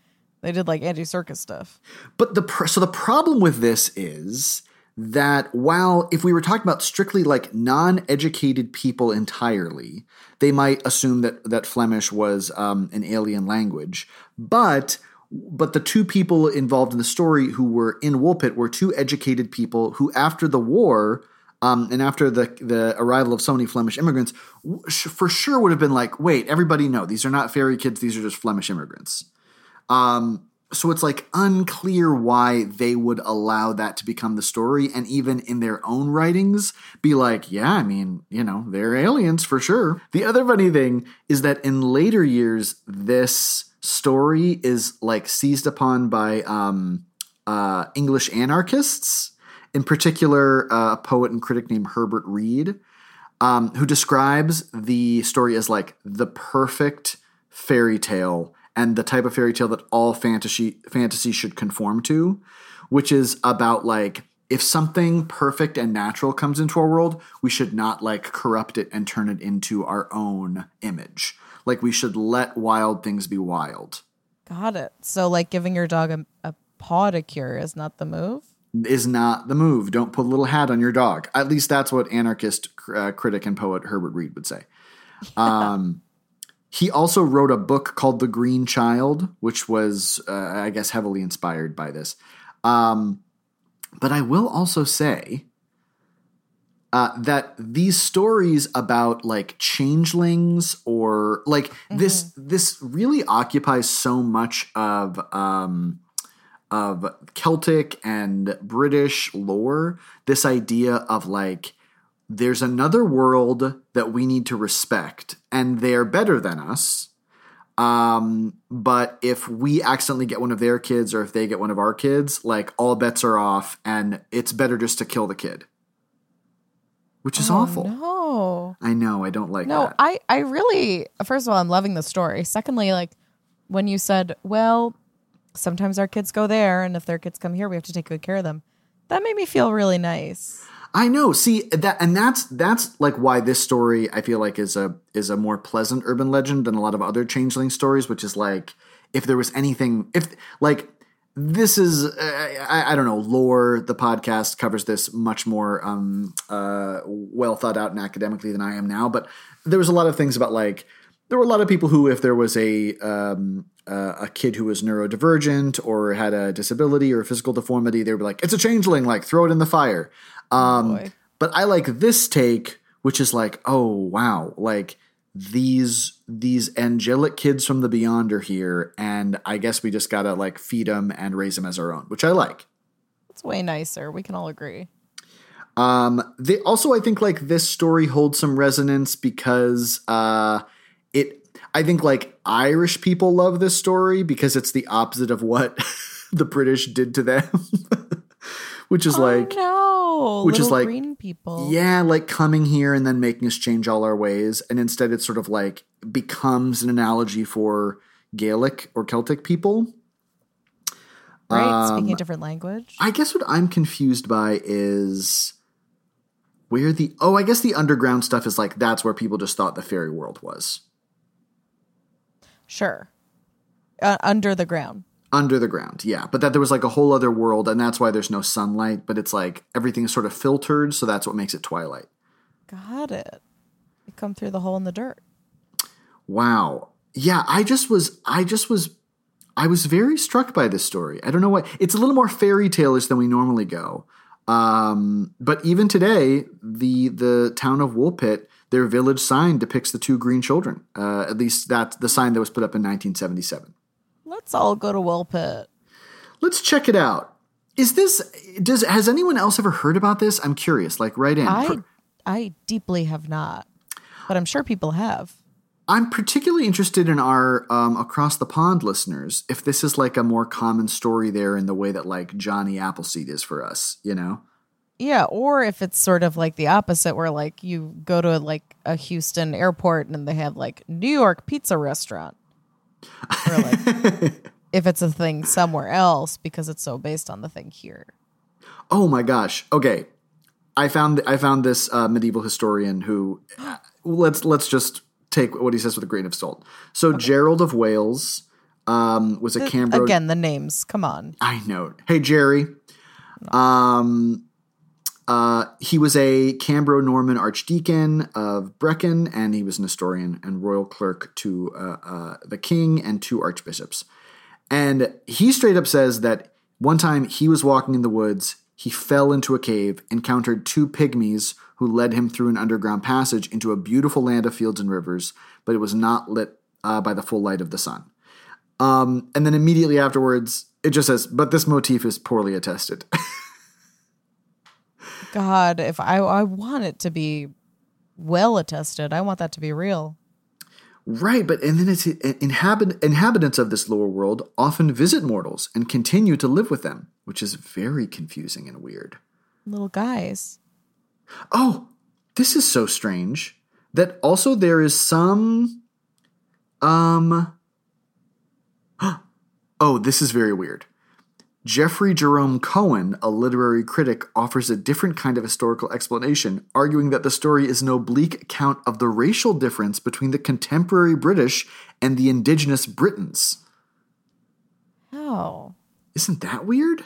they 0.42 0.52
did 0.52 0.68
like 0.68 0.82
anti 0.82 1.04
circus 1.06 1.40
stuff. 1.40 1.80
But 2.18 2.36
the 2.36 2.42
pr- 2.42 2.68
so 2.68 2.80
the 2.80 2.88
problem 2.88 3.40
with 3.40 3.60
this 3.60 3.92
is 3.96 4.62
that 4.98 5.54
while 5.56 6.10
if 6.12 6.24
we 6.24 6.34
were 6.34 6.42
talking 6.42 6.64
about 6.64 6.82
strictly 6.82 7.24
like 7.24 7.54
non-educated 7.54 8.74
people 8.74 9.12
entirely, 9.12 10.04
they 10.40 10.52
might 10.52 10.86
assume 10.86 11.22
that 11.22 11.44
that 11.50 11.66
Flemish 11.66 12.12
was 12.12 12.52
um, 12.58 12.90
an 12.92 13.04
alien 13.04 13.46
language. 13.46 14.08
But 14.38 14.98
but 15.32 15.74
the 15.74 15.80
two 15.80 16.04
people 16.04 16.48
involved 16.48 16.92
in 16.92 16.98
the 16.98 17.06
story 17.06 17.52
who 17.52 17.64
were 17.64 17.98
in 18.02 18.16
Woolpit 18.16 18.56
were 18.56 18.68
two 18.68 18.94
educated 18.96 19.52
people 19.52 19.92
who, 19.92 20.12
after 20.14 20.48
the 20.48 20.60
war. 20.60 21.24
Um, 21.64 21.90
and 21.92 22.02
after 22.02 22.32
the 22.32 22.48
the 22.60 22.96
arrival 22.98 23.34
of 23.34 23.42
so 23.42 23.54
many 23.54 23.68
Flemish 23.68 24.00
immigrants, 24.00 24.34
for 24.90 25.30
sure 25.30 25.60
would 25.60 25.72
have 25.72 25.78
been 25.80 25.94
like, 25.94 26.20
wait, 26.20 26.48
everybody 26.48 26.88
know 26.88 27.06
these 27.06 27.24
are 27.24 27.30
not 27.30 27.54
fairy 27.54 27.78
kids; 27.78 28.00
these 28.00 28.18
are 28.18 28.22
just 28.24 28.38
Flemish 28.38 28.72
immigrants. 28.72 29.26
Um, 29.88 30.48
so 30.74 30.90
it's 30.92 31.04
like 31.04 31.28
unclear 31.34 32.14
why 32.14 32.64
they 32.64 32.96
would 32.96 33.20
allow 33.20 33.74
that 33.74 33.98
to 33.98 34.06
become 34.06 34.36
the 34.36 34.42
story 34.42 34.90
and 34.94 35.06
even 35.08 35.40
in 35.42 35.60
their 35.60 35.86
own 35.86 36.10
writings 36.10 36.74
be 37.02 37.14
like 37.14 37.52
yeah 37.52 37.74
i 37.74 37.84
mean 37.84 38.24
you 38.30 38.44
know 38.44 38.66
they're 38.68 38.96
aliens 38.96 39.44
for 39.44 39.60
sure. 39.60 40.02
The 40.12 40.24
other 40.24 40.46
funny 40.46 40.70
thing 40.70 41.06
is 41.28 41.42
that 41.42 41.64
in 41.66 41.82
later 41.82 42.24
years 42.24 42.76
this 42.88 43.66
story 43.82 44.60
is 44.64 44.98
like 45.02 45.28
seized 45.28 45.68
upon 45.68 46.10
by 46.10 46.42
um, 46.44 47.06
uh, 47.48 47.86
english 47.96 48.32
anarchists 48.34 49.32
in 49.74 49.84
particular 49.84 50.72
uh, 50.72 50.94
a 50.94 50.98
poet 50.98 51.32
and 51.32 51.42
critic 51.42 51.70
named 51.70 51.88
herbert 51.88 52.24
read 52.26 52.80
um, 53.40 53.70
who 53.70 53.88
describes 53.88 54.70
the 54.72 55.24
story 55.24 55.56
as 55.56 55.68
like 55.68 55.96
the 56.06 56.28
perfect 56.28 57.18
fairy 57.50 57.98
tale 57.98 58.54
and 58.76 58.96
the 58.96 59.04
type 59.04 59.26
of 59.26 59.36
fairy 59.36 59.54
tale 59.54 59.68
that 59.70 59.86
all 59.92 60.14
fantasy 60.14 60.78
fantasy 60.90 61.32
should 61.32 61.56
conform 61.56 62.02
to, 62.04 62.42
which 62.90 63.12
is 63.12 63.40
about 63.44 63.86
like 63.86 64.24
if 64.50 64.62
something 64.62 65.26
perfect 65.26 65.78
and 65.78 65.94
natural 65.94 66.34
comes 66.34 66.60
into 66.60 66.80
our 66.80 66.90
world, 66.90 67.22
we 67.42 67.50
should 67.50 67.74
not 67.74 68.02
like 68.02 68.24
corrupt 68.24 68.78
it 68.78 68.90
and 68.92 69.08
turn 69.08 69.30
it 69.30 69.42
into 69.42 69.86
our 69.86 70.10
own 70.12 70.66
image. 70.82 71.38
Like 71.66 71.82
we 71.82 71.92
should 71.92 72.16
let 72.16 72.58
wild 72.58 73.04
things 73.04 73.28
be 73.28 73.38
wild. 73.38 74.02
Got 74.52 74.76
it. 74.76 74.92
So, 75.02 75.30
like, 75.30 75.50
giving 75.50 75.76
your 75.76 75.88
dog 75.88 76.12
a, 76.12 76.26
a 76.44 76.54
podicure 76.78 77.62
is 77.62 77.78
not 77.78 78.00
the 78.00 78.06
move? 78.06 78.44
Is 78.86 79.08
not 79.08 79.48
the 79.48 79.56
move. 79.56 79.92
Don't 79.92 80.12
put 80.12 80.26
a 80.26 80.28
little 80.28 80.46
hat 80.46 80.70
on 80.70 80.82
your 80.82 80.92
dog. 80.92 81.30
At 81.34 81.48
least 81.48 81.70
that's 81.70 81.92
what 81.92 82.12
anarchist 82.12 82.68
uh, 82.94 83.14
critic 83.14 83.46
and 83.46 83.56
poet 83.56 83.86
Herbert 83.86 84.14
Read 84.14 84.36
would 84.36 84.46
say. 84.46 84.64
Um, 85.38 86.02
he 86.72 86.90
also 86.90 87.22
wrote 87.22 87.52
a 87.52 87.58
book 87.58 87.96
called 87.96 88.22
The 88.22 88.28
Green 88.28 88.66
Child, 88.66 89.28
which 89.42 89.68
was, 89.68 90.22
uh, 90.28 90.32
I 90.32 90.70
guess, 90.70 90.92
heavily 90.92 91.22
inspired 91.22 91.76
by 91.76 91.92
this. 91.92 92.16
Um, 92.64 93.20
but 94.00 94.14
I 94.14 94.22
will 94.22 94.48
also 94.48 94.86
say 94.86 95.48
uh, 96.94 97.12
that 97.20 97.56
these 97.60 98.02
stories 98.02 98.70
about 98.74 99.26
like 99.26 99.56
changelings 99.60 100.78
or 100.86 101.44
like 101.46 101.72
this 101.90 102.32
this 102.38 102.78
really 102.82 103.26
occupies 103.26 103.90
so 103.90 104.24
much 104.24 104.72
of 104.74 105.20
um, 105.34 106.00
of 106.70 107.06
Celtic 107.34 108.00
and 108.06 108.58
British 108.62 109.34
lore. 109.34 110.00
This 110.26 110.46
idea 110.46 110.96
of 110.96 111.26
like 111.26 111.74
there's 112.38 112.62
another 112.62 113.04
world 113.04 113.82
that 113.94 114.14
we 114.14 114.26
need 114.26 114.46
to 114.48 114.56
respect, 114.56 115.36
and 115.52 115.80
they're 115.80 116.06
better 116.06 116.40
than 116.40 116.60
us. 116.60 117.10
Um, 117.78 118.58
but 118.70 119.18
if 119.22 119.48
we 119.48 119.82
accidentally 119.82 120.26
get 120.26 120.40
one 120.40 120.52
of 120.52 120.60
their 120.60 120.80
kids 120.80 121.14
or 121.14 121.24
if 121.24 121.34
they 121.34 121.48
get 121.48 121.60
one 121.60 121.72
of 121.72 121.80
our 121.80 121.94
kids, 121.94 122.46
like 122.46 122.74
all 122.78 122.96
bets 122.96 123.24
are 123.24 123.38
off, 123.38 123.80
and 123.84 124.22
it's 124.32 124.52
better 124.52 124.78
just 124.78 124.98
to 125.00 125.06
kill 125.06 125.28
the 125.28 125.36
kid. 125.36 125.66
Which 127.24 127.40
is 127.40 127.50
awful. 127.50 127.88
No. 127.88 128.76
I 128.82 128.94
know, 128.94 129.24
I 129.24 129.30
don't 129.30 129.52
like 129.52 129.68
No, 129.68 129.88
that. 129.88 129.96
I, 130.00 130.20
I 130.28 130.40
really, 130.40 131.08
first 131.24 131.48
of 131.48 131.54
all, 131.54 131.60
I'm 131.60 131.70
loving 131.70 131.94
the 131.94 132.02
story. 132.02 132.44
Secondly, 132.44 132.94
like, 132.94 133.12
when 133.68 133.88
you 133.88 133.98
said, 133.98 134.36
well, 134.44 134.96
sometimes 135.54 136.00
our 136.00 136.08
kids 136.08 136.32
go 136.32 136.48
there, 136.48 136.84
and 136.84 136.96
if 136.96 137.06
their 137.06 137.20
kids 137.20 137.38
come 137.38 137.54
here, 137.54 137.70
we 137.70 137.76
have 137.76 137.84
to 137.84 137.94
take 137.94 138.10
good 138.10 138.22
care 138.22 138.38
of 138.38 138.44
them. 138.44 138.64
That 139.10 139.22
made 139.22 139.36
me 139.36 139.46
feel 139.46 139.72
really 139.72 139.98
nice. 139.98 140.66
I 140.94 141.08
know. 141.08 141.32
See 141.32 141.70
that, 141.72 141.98
and 142.02 142.16
that's 142.16 142.46
that's 142.46 143.00
like 143.00 143.16
why 143.16 143.40
this 143.40 143.64
story 143.64 144.12
I 144.12 144.22
feel 144.22 144.40
like 144.40 144.60
is 144.60 144.76
a 144.76 144.96
is 145.14 145.30
a 145.30 145.38
more 145.38 145.58
pleasant 145.58 146.04
urban 146.06 146.32
legend 146.32 146.66
than 146.66 146.76
a 146.76 146.82
lot 146.82 146.94
of 146.94 147.02
other 147.02 147.24
changeling 147.24 147.70
stories. 147.70 148.10
Which 148.10 148.24
is 148.24 148.36
like 148.36 148.74
if 149.14 149.26
there 149.26 149.38
was 149.38 149.54
anything, 149.56 150.10
if 150.14 150.28
like 150.60 150.90
this 151.36 151.78
is 151.78 152.06
uh, 152.06 152.66
I, 152.68 152.92
I 152.92 152.96
don't 152.96 153.06
know 153.06 153.18
lore. 153.18 153.84
The 153.86 153.96
podcast 153.96 154.58
covers 154.58 154.84
this 154.84 155.14
much 155.14 155.48
more 155.48 155.86
um, 155.86 156.34
uh, 156.50 157.00
well 157.06 157.56
thought 157.56 157.78
out 157.78 157.92
and 157.92 158.00
academically 158.00 158.52
than 158.52 158.62
I 158.62 158.76
am 158.76 158.88
now. 158.88 159.08
But 159.08 159.28
there 159.66 159.80
was 159.80 159.90
a 159.90 159.94
lot 159.94 160.08
of 160.08 160.18
things 160.18 160.36
about 160.36 160.52
like 160.52 160.86
there 161.30 161.38
were 161.38 161.46
a 161.46 161.48
lot 161.48 161.62
of 161.62 161.70
people 161.70 161.88
who, 161.88 162.10
if 162.10 162.22
there 162.22 162.36
was 162.36 162.58
a 162.58 162.98
um, 162.98 163.66
uh, 163.88 164.16
a 164.20 164.28
kid 164.28 164.58
who 164.58 164.66
was 164.66 164.84
neurodivergent 164.84 165.80
or 165.86 166.14
had 166.14 166.34
a 166.34 166.52
disability 166.52 167.14
or 167.14 167.22
a 167.22 167.26
physical 167.26 167.54
deformity, 167.54 168.04
they 168.04 168.12
be 168.12 168.24
like, 168.24 168.44
"It's 168.44 168.54
a 168.54 168.58
changeling! 168.58 169.06
Like, 169.06 169.24
throw 169.24 169.46
it 169.46 169.52
in 169.52 169.60
the 169.60 169.66
fire." 169.66 170.12
Um, 170.52 170.96
boy. 170.96 171.12
but 171.40 171.52
I 171.54 171.64
like 171.64 171.86
this 171.86 172.28
take, 172.28 172.80
which 173.02 173.20
is 173.20 173.34
like, 173.34 173.62
"Oh 173.66 173.88
wow!" 173.88 174.54
Like 174.58 174.98
these 175.34 176.20
these 176.28 176.76
angelic 176.78 177.38
kids 177.38 177.66
from 177.66 177.82
the 177.82 177.90
beyond 177.90 178.34
are 178.34 178.42
here, 178.42 178.94
and 178.98 179.40
I 179.46 179.58
guess 179.58 179.82
we 179.82 179.92
just 179.92 180.10
gotta 180.10 180.34
like 180.34 180.60
feed 180.60 180.88
them 180.88 181.12
and 181.18 181.36
raise 181.36 181.56
them 181.56 181.66
as 181.66 181.80
our 181.80 181.94
own, 181.94 182.06
which 182.08 182.24
I 182.24 182.32
like. 182.32 182.66
It's 183.30 183.44
way 183.44 183.62
nicer. 183.62 184.12
We 184.12 184.24
can 184.24 184.36
all 184.36 184.50
agree. 184.50 184.88
Um, 185.78 186.22
they 186.38 186.60
also, 186.60 186.94
I 186.94 187.00
think, 187.00 187.22
like 187.22 187.42
this 187.42 187.68
story 187.68 188.08
holds 188.08 188.40
some 188.40 188.60
resonance 188.60 189.16
because 189.16 190.02
uh, 190.08 190.62
it. 191.14 191.38
I 191.74 191.84
think 191.84 192.04
like 192.04 192.38
Irish 192.46 193.00
people 193.00 193.34
love 193.34 193.62
this 193.62 193.78
story 193.78 194.24
because 194.24 194.58
it's 194.58 194.74
the 194.74 194.86
opposite 194.88 195.32
of 195.32 195.42
what 195.42 195.78
the 196.34 196.44
British 196.44 196.88
did 196.88 197.16
to 197.16 197.24
them, 197.24 197.50
which 198.92 199.06
is 199.06 199.18
like 199.18 199.54
oh, 199.56 200.42
no, 200.42 200.46
which 200.46 200.60
is 200.60 200.70
little 200.70 200.80
like- 200.80 200.86
green 200.86 201.16
people. 201.16 201.70
yeah, 201.72 202.02
like 202.02 202.28
coming 202.28 202.66
here 202.66 202.94
and 202.94 203.08
then 203.08 203.22
making 203.22 203.48
us 203.48 203.56
change 203.56 203.88
all 203.88 204.04
our 204.04 204.18
ways, 204.18 204.62
and 204.70 204.78
instead 204.78 205.14
it 205.14 205.22
sort 205.22 205.38
of 205.38 205.48
like 205.48 205.86
becomes 206.12 206.84
an 206.84 206.90
analogy 206.90 207.46
for 207.46 208.00
Gaelic 208.36 208.92
or 208.94 209.06
Celtic 209.06 209.46
people. 209.46 209.94
right. 211.50 211.64
um, 211.64 211.88
Speaking 211.88 212.12
a 212.12 212.18
different 212.18 212.42
language. 212.42 212.98
I 213.00 213.12
guess 213.12 213.34
what 213.34 213.46
I'm 213.48 213.70
confused 213.70 214.28
by 214.28 214.60
is 214.62 215.54
where 216.68 216.92
the 216.92 217.16
oh, 217.22 217.38
I 217.38 217.44
guess 217.44 217.62
the 217.62 217.74
underground 217.74 218.26
stuff 218.26 218.46
is 218.46 218.58
like 218.58 218.76
that's 218.76 219.06
where 219.06 219.14
people 219.14 219.38
just 219.38 219.56
thought 219.56 219.76
the 219.76 219.82
fairy 219.82 220.12
world 220.12 220.40
was. 220.42 220.82
Sure. 222.68 223.10
Uh, 224.02 224.18
under 224.22 224.54
the 224.54 224.66
ground. 224.66 225.06
Under 225.34 225.60
the 225.60 225.68
ground, 225.68 226.04
yeah. 226.04 226.28
But 226.30 226.42
that 226.42 226.52
there 226.52 226.60
was 226.60 226.72
like 226.72 226.84
a 226.84 226.90
whole 226.90 227.14
other 227.14 227.32
world, 227.32 227.70
and 227.70 227.80
that's 227.80 228.00
why 228.00 228.12
there's 228.12 228.30
no 228.30 228.42
sunlight, 228.42 229.06
but 229.06 229.18
it's 229.18 229.32
like 229.32 229.64
everything's 229.74 230.14
sort 230.14 230.26
of 230.26 230.34
filtered, 230.34 230.94
so 230.94 231.06
that's 231.06 231.26
what 231.26 231.36
makes 231.36 231.54
it 231.54 231.64
twilight. 231.64 232.08
Got 232.68 233.12
it. 233.12 233.42
You 234.06 234.14
come 234.16 234.34
through 234.36 234.52
the 234.52 234.60
hole 234.60 234.76
in 234.76 234.84
the 234.84 234.92
dirt. 234.92 235.20
Wow. 236.28 236.90
Yeah, 237.14 237.44
I 237.48 237.64
just 237.64 237.90
was 237.90 238.20
I 238.26 238.44
just 238.44 238.70
was 238.70 238.92
I 239.58 239.68
was 239.68 239.86
very 239.86 240.18
struck 240.18 240.54
by 240.54 240.68
this 240.68 240.86
story. 240.86 241.20
I 241.24 241.32
don't 241.32 241.42
know 241.42 241.50
why. 241.50 241.64
It's 241.80 241.94
a 241.94 241.98
little 241.98 242.16
more 242.16 242.30
fairy 242.30 242.70
tale-ish 242.70 243.08
than 243.08 243.18
we 243.18 243.28
normally 243.28 243.66
go. 243.66 244.06
Um, 244.48 245.34
but 245.40 245.64
even 245.66 245.88
today, 245.88 246.46
the 246.64 247.10
the 247.10 247.54
town 247.56 247.80
of 247.82 247.92
Woolpit, 247.92 248.48
their 248.70 248.86
village 248.86 249.20
sign 249.20 249.58
depicts 249.58 249.92
the 249.92 250.00
two 250.00 250.18
green 250.18 250.42
children. 250.42 250.84
Uh, 250.96 251.22
at 251.22 251.38
least 251.38 251.70
that's 251.70 251.96
the 251.98 252.10
sign 252.10 252.34
that 252.34 252.40
was 252.40 252.50
put 252.50 252.64
up 252.64 252.76
in 252.76 252.82
1977. 252.82 253.74
Let's 254.42 254.56
all 254.56 254.76
go 254.76 254.92
to 254.92 254.98
Woolpit. 254.98 255.68
Let's 256.42 256.62
check 256.62 256.90
it 256.90 256.96
out. 256.96 257.36
Is 257.78 257.94
this 257.94 258.20
does 258.62 258.84
has 258.84 259.08
anyone 259.08 259.38
else 259.38 259.60
ever 259.60 259.70
heard 259.72 259.96
about 259.96 260.20
this? 260.20 260.44
I'm 260.44 260.56
curious. 260.56 261.00
Like 261.00 261.18
right 261.18 261.38
in. 261.38 261.48
I 261.48 261.78
I 262.26 262.54
deeply 262.66 263.06
have 263.06 263.30
not, 263.30 263.68
but 264.28 264.36
I'm 264.36 264.46
sure 264.46 264.64
people 264.64 264.92
have. 264.92 265.34
I'm 265.88 266.10
particularly 266.10 266.66
interested 266.66 267.08
in 267.08 267.20
our 267.20 267.66
um, 267.70 267.98
across 267.98 268.38
the 268.38 268.46
pond 268.46 268.82
listeners. 268.82 269.44
If 269.50 269.64
this 269.64 269.84
is 269.84 269.98
like 269.98 270.18
a 270.18 270.24
more 270.24 270.46
common 270.46 270.88
story 270.88 271.30
there 271.30 271.56
in 271.56 271.66
the 271.66 271.74
way 271.74 271.92
that 271.92 272.06
like 272.06 272.36
Johnny 272.36 272.80
Appleseed 272.80 273.30
is 273.30 273.44
for 273.44 273.64
us, 273.64 273.98
you 274.04 274.16
know? 274.16 274.42
Yeah, 275.00 275.24
or 275.26 275.64
if 275.64 275.82
it's 275.82 275.98
sort 276.00 276.24
of 276.24 276.38
like 276.38 276.56
the 276.56 276.68
opposite, 276.68 277.16
where 277.16 277.32
like 277.32 277.64
you 277.64 277.96
go 278.06 278.22
to 278.22 278.38
like 278.38 278.76
a 278.86 278.96
Houston 278.96 279.56
airport 279.56 280.08
and 280.08 280.28
they 280.28 280.36
have 280.36 280.56
like 280.56 280.84
New 280.88 281.10
York 281.10 281.46
pizza 281.46 281.78
restaurant, 281.78 282.38
or 283.50 283.58
like 283.58 284.34
if 284.74 284.88
it's 284.88 285.02
a 285.02 285.12
thing 285.12 285.44
somewhere 285.44 285.90
else 285.90 286.38
because 286.38 286.70
it's 286.70 286.84
so 286.84 286.98
based 286.98 287.30
on 287.30 287.42
the 287.42 287.50
thing 287.50 287.72
here. 287.72 288.08
Oh 288.90 289.08
my 289.08 289.24
gosh. 289.24 289.66
Okay, 289.72 290.06
I 290.76 290.88
found 290.88 291.22
I 291.26 291.38
found 291.38 291.64
this 291.64 291.92
uh, 291.94 292.08
medieval 292.08 292.42
historian 292.42 293.02
who 293.02 293.42
let's 294.04 294.46
let's 294.46 294.68
just 294.68 295.02
take 295.30 295.60
what 295.60 295.74
he 295.74 295.80
says 295.80 295.96
with 295.96 296.04
a 296.04 296.08
grain 296.08 296.26
of 296.26 296.36
salt. 296.36 296.64
So 296.94 297.14
Gerald 297.14 297.62
of 297.62 297.74
Wales 297.74 298.44
um, 298.88 299.40
was 299.42 299.56
a 299.56 299.62
Cambro. 299.62 300.04
Again, 300.04 300.28
the 300.28 300.36
names. 300.36 300.84
Come 300.84 301.04
on. 301.04 301.36
I 301.42 301.62
know. 301.66 301.94
Hey 302.08 302.20
Jerry. 302.20 302.68
Um, 303.50 304.46
uh, 305.28 305.66
he 305.80 305.98
was 305.98 306.16
a 306.16 306.54
Cambro 306.54 307.04
Norman 307.04 307.38
archdeacon 307.38 308.30
of 308.36 308.78
Brecon, 308.80 309.28
and 309.28 309.54
he 309.54 309.64
was 309.64 309.78
an 309.78 309.84
historian 309.84 310.40
and 310.44 310.64
royal 310.64 310.86
clerk 310.86 311.34
to 311.36 311.72
uh, 311.76 311.98
uh, 312.04 312.38
the 312.44 312.58
king 312.58 313.02
and 313.02 313.22
two 313.22 313.42
archbishops. 313.42 314.06
And 314.70 315.14
he 315.28 315.52
straight 315.52 315.78
up 315.78 315.88
says 315.88 316.22
that 316.22 316.54
one 316.80 316.98
time 316.98 317.26
he 317.26 317.48
was 317.48 317.64
walking 317.64 317.94
in 317.94 318.02
the 318.02 318.10
woods, 318.10 318.56
he 318.76 318.90
fell 318.90 319.32
into 319.32 319.54
a 319.54 319.60
cave, 319.60 320.02
encountered 320.10 320.66
two 320.66 320.88
pygmies 320.88 321.54
who 321.76 321.86
led 321.86 322.14
him 322.14 322.30
through 322.30 322.50
an 322.50 322.58
underground 322.58 323.04
passage 323.04 323.48
into 323.52 323.72
a 323.72 323.78
beautiful 323.78 324.24
land 324.24 324.46
of 324.46 324.56
fields 324.56 324.80
and 324.80 324.90
rivers, 324.90 325.34
but 325.66 325.76
it 325.76 325.80
was 325.80 325.94
not 325.94 326.30
lit 326.30 326.60
uh, 326.84 327.02
by 327.02 327.14
the 327.14 327.22
full 327.22 327.42
light 327.42 327.62
of 327.62 327.70
the 327.70 327.78
sun. 327.78 328.06
Um, 328.80 329.30
and 329.36 329.46
then 329.46 329.54
immediately 329.54 330.00
afterwards, 330.00 330.66
it 330.84 330.90
just 330.90 331.08
says, 331.08 331.28
but 331.28 331.52
this 331.52 331.68
motif 331.68 332.04
is 332.04 332.18
poorly 332.18 332.56
attested. 332.56 333.06
God, 335.32 335.80
if 335.80 336.00
I 336.00 336.18
I 336.18 336.44
want 336.44 336.84
it 336.84 337.00
to 337.00 337.12
be 337.12 337.48
well 338.18 338.58
attested, 338.58 339.14
I 339.14 339.22
want 339.22 339.40
that 339.40 339.52
to 339.54 339.60
be 339.60 339.74
real. 339.74 340.18
Right, 341.06 341.48
but 341.48 341.64
and 341.64 341.80
then 341.80 341.90
it's 341.90 342.06
inhabit, 342.06 343.04
inhabitants 343.04 343.58
of 343.58 343.72
this 343.72 343.90
lower 343.90 344.08
world 344.08 344.48
often 344.58 344.94
visit 344.94 345.24
mortals 345.24 345.70
and 345.74 345.90
continue 345.90 346.38
to 346.38 346.48
live 346.48 346.70
with 346.70 346.84
them, 346.84 347.08
which 347.26 347.42
is 347.42 347.56
very 347.56 348.06
confusing 348.06 348.68
and 348.68 348.84
weird. 348.84 349.18
Little 349.66 349.90
guys. 349.90 350.60
Oh, 351.52 351.88
this 352.36 352.56
is 352.56 352.70
so 352.70 352.86
strange 352.86 353.60
that 353.94 354.20
also 354.22 354.54
there 354.54 354.82
is 354.82 355.00
some 355.00 355.82
um 356.82 357.54
Oh, 359.80 359.98
this 359.98 360.22
is 360.22 360.30
very 360.30 360.54
weird. 360.54 360.86
Jeffrey 361.64 362.16
Jerome 362.16 362.60
Cohen, 362.60 363.18
a 363.22 363.30
literary 363.30 363.84
critic, 363.84 364.24
offers 364.36 364.70
a 364.72 364.76
different 364.76 365.16
kind 365.16 365.38
of 365.38 365.44
historical 365.44 365.92
explanation, 365.94 366.66
arguing 366.74 367.12
that 367.12 367.22
the 367.22 367.30
story 367.30 367.68
is 367.68 367.84
an 367.84 367.88
oblique 367.90 368.42
account 368.42 368.80
of 368.88 368.98
the 368.98 369.08
racial 369.08 369.54
difference 369.54 370.00
between 370.00 370.32
the 370.32 370.40
contemporary 370.40 371.16
British 371.16 371.68
and 372.02 372.18
the 372.18 372.30
indigenous 372.30 372.88
Britons. 372.88 373.58
Oh, 375.14 375.76
Isn't 376.16 376.42
that 376.42 376.66
weird? 376.66 377.04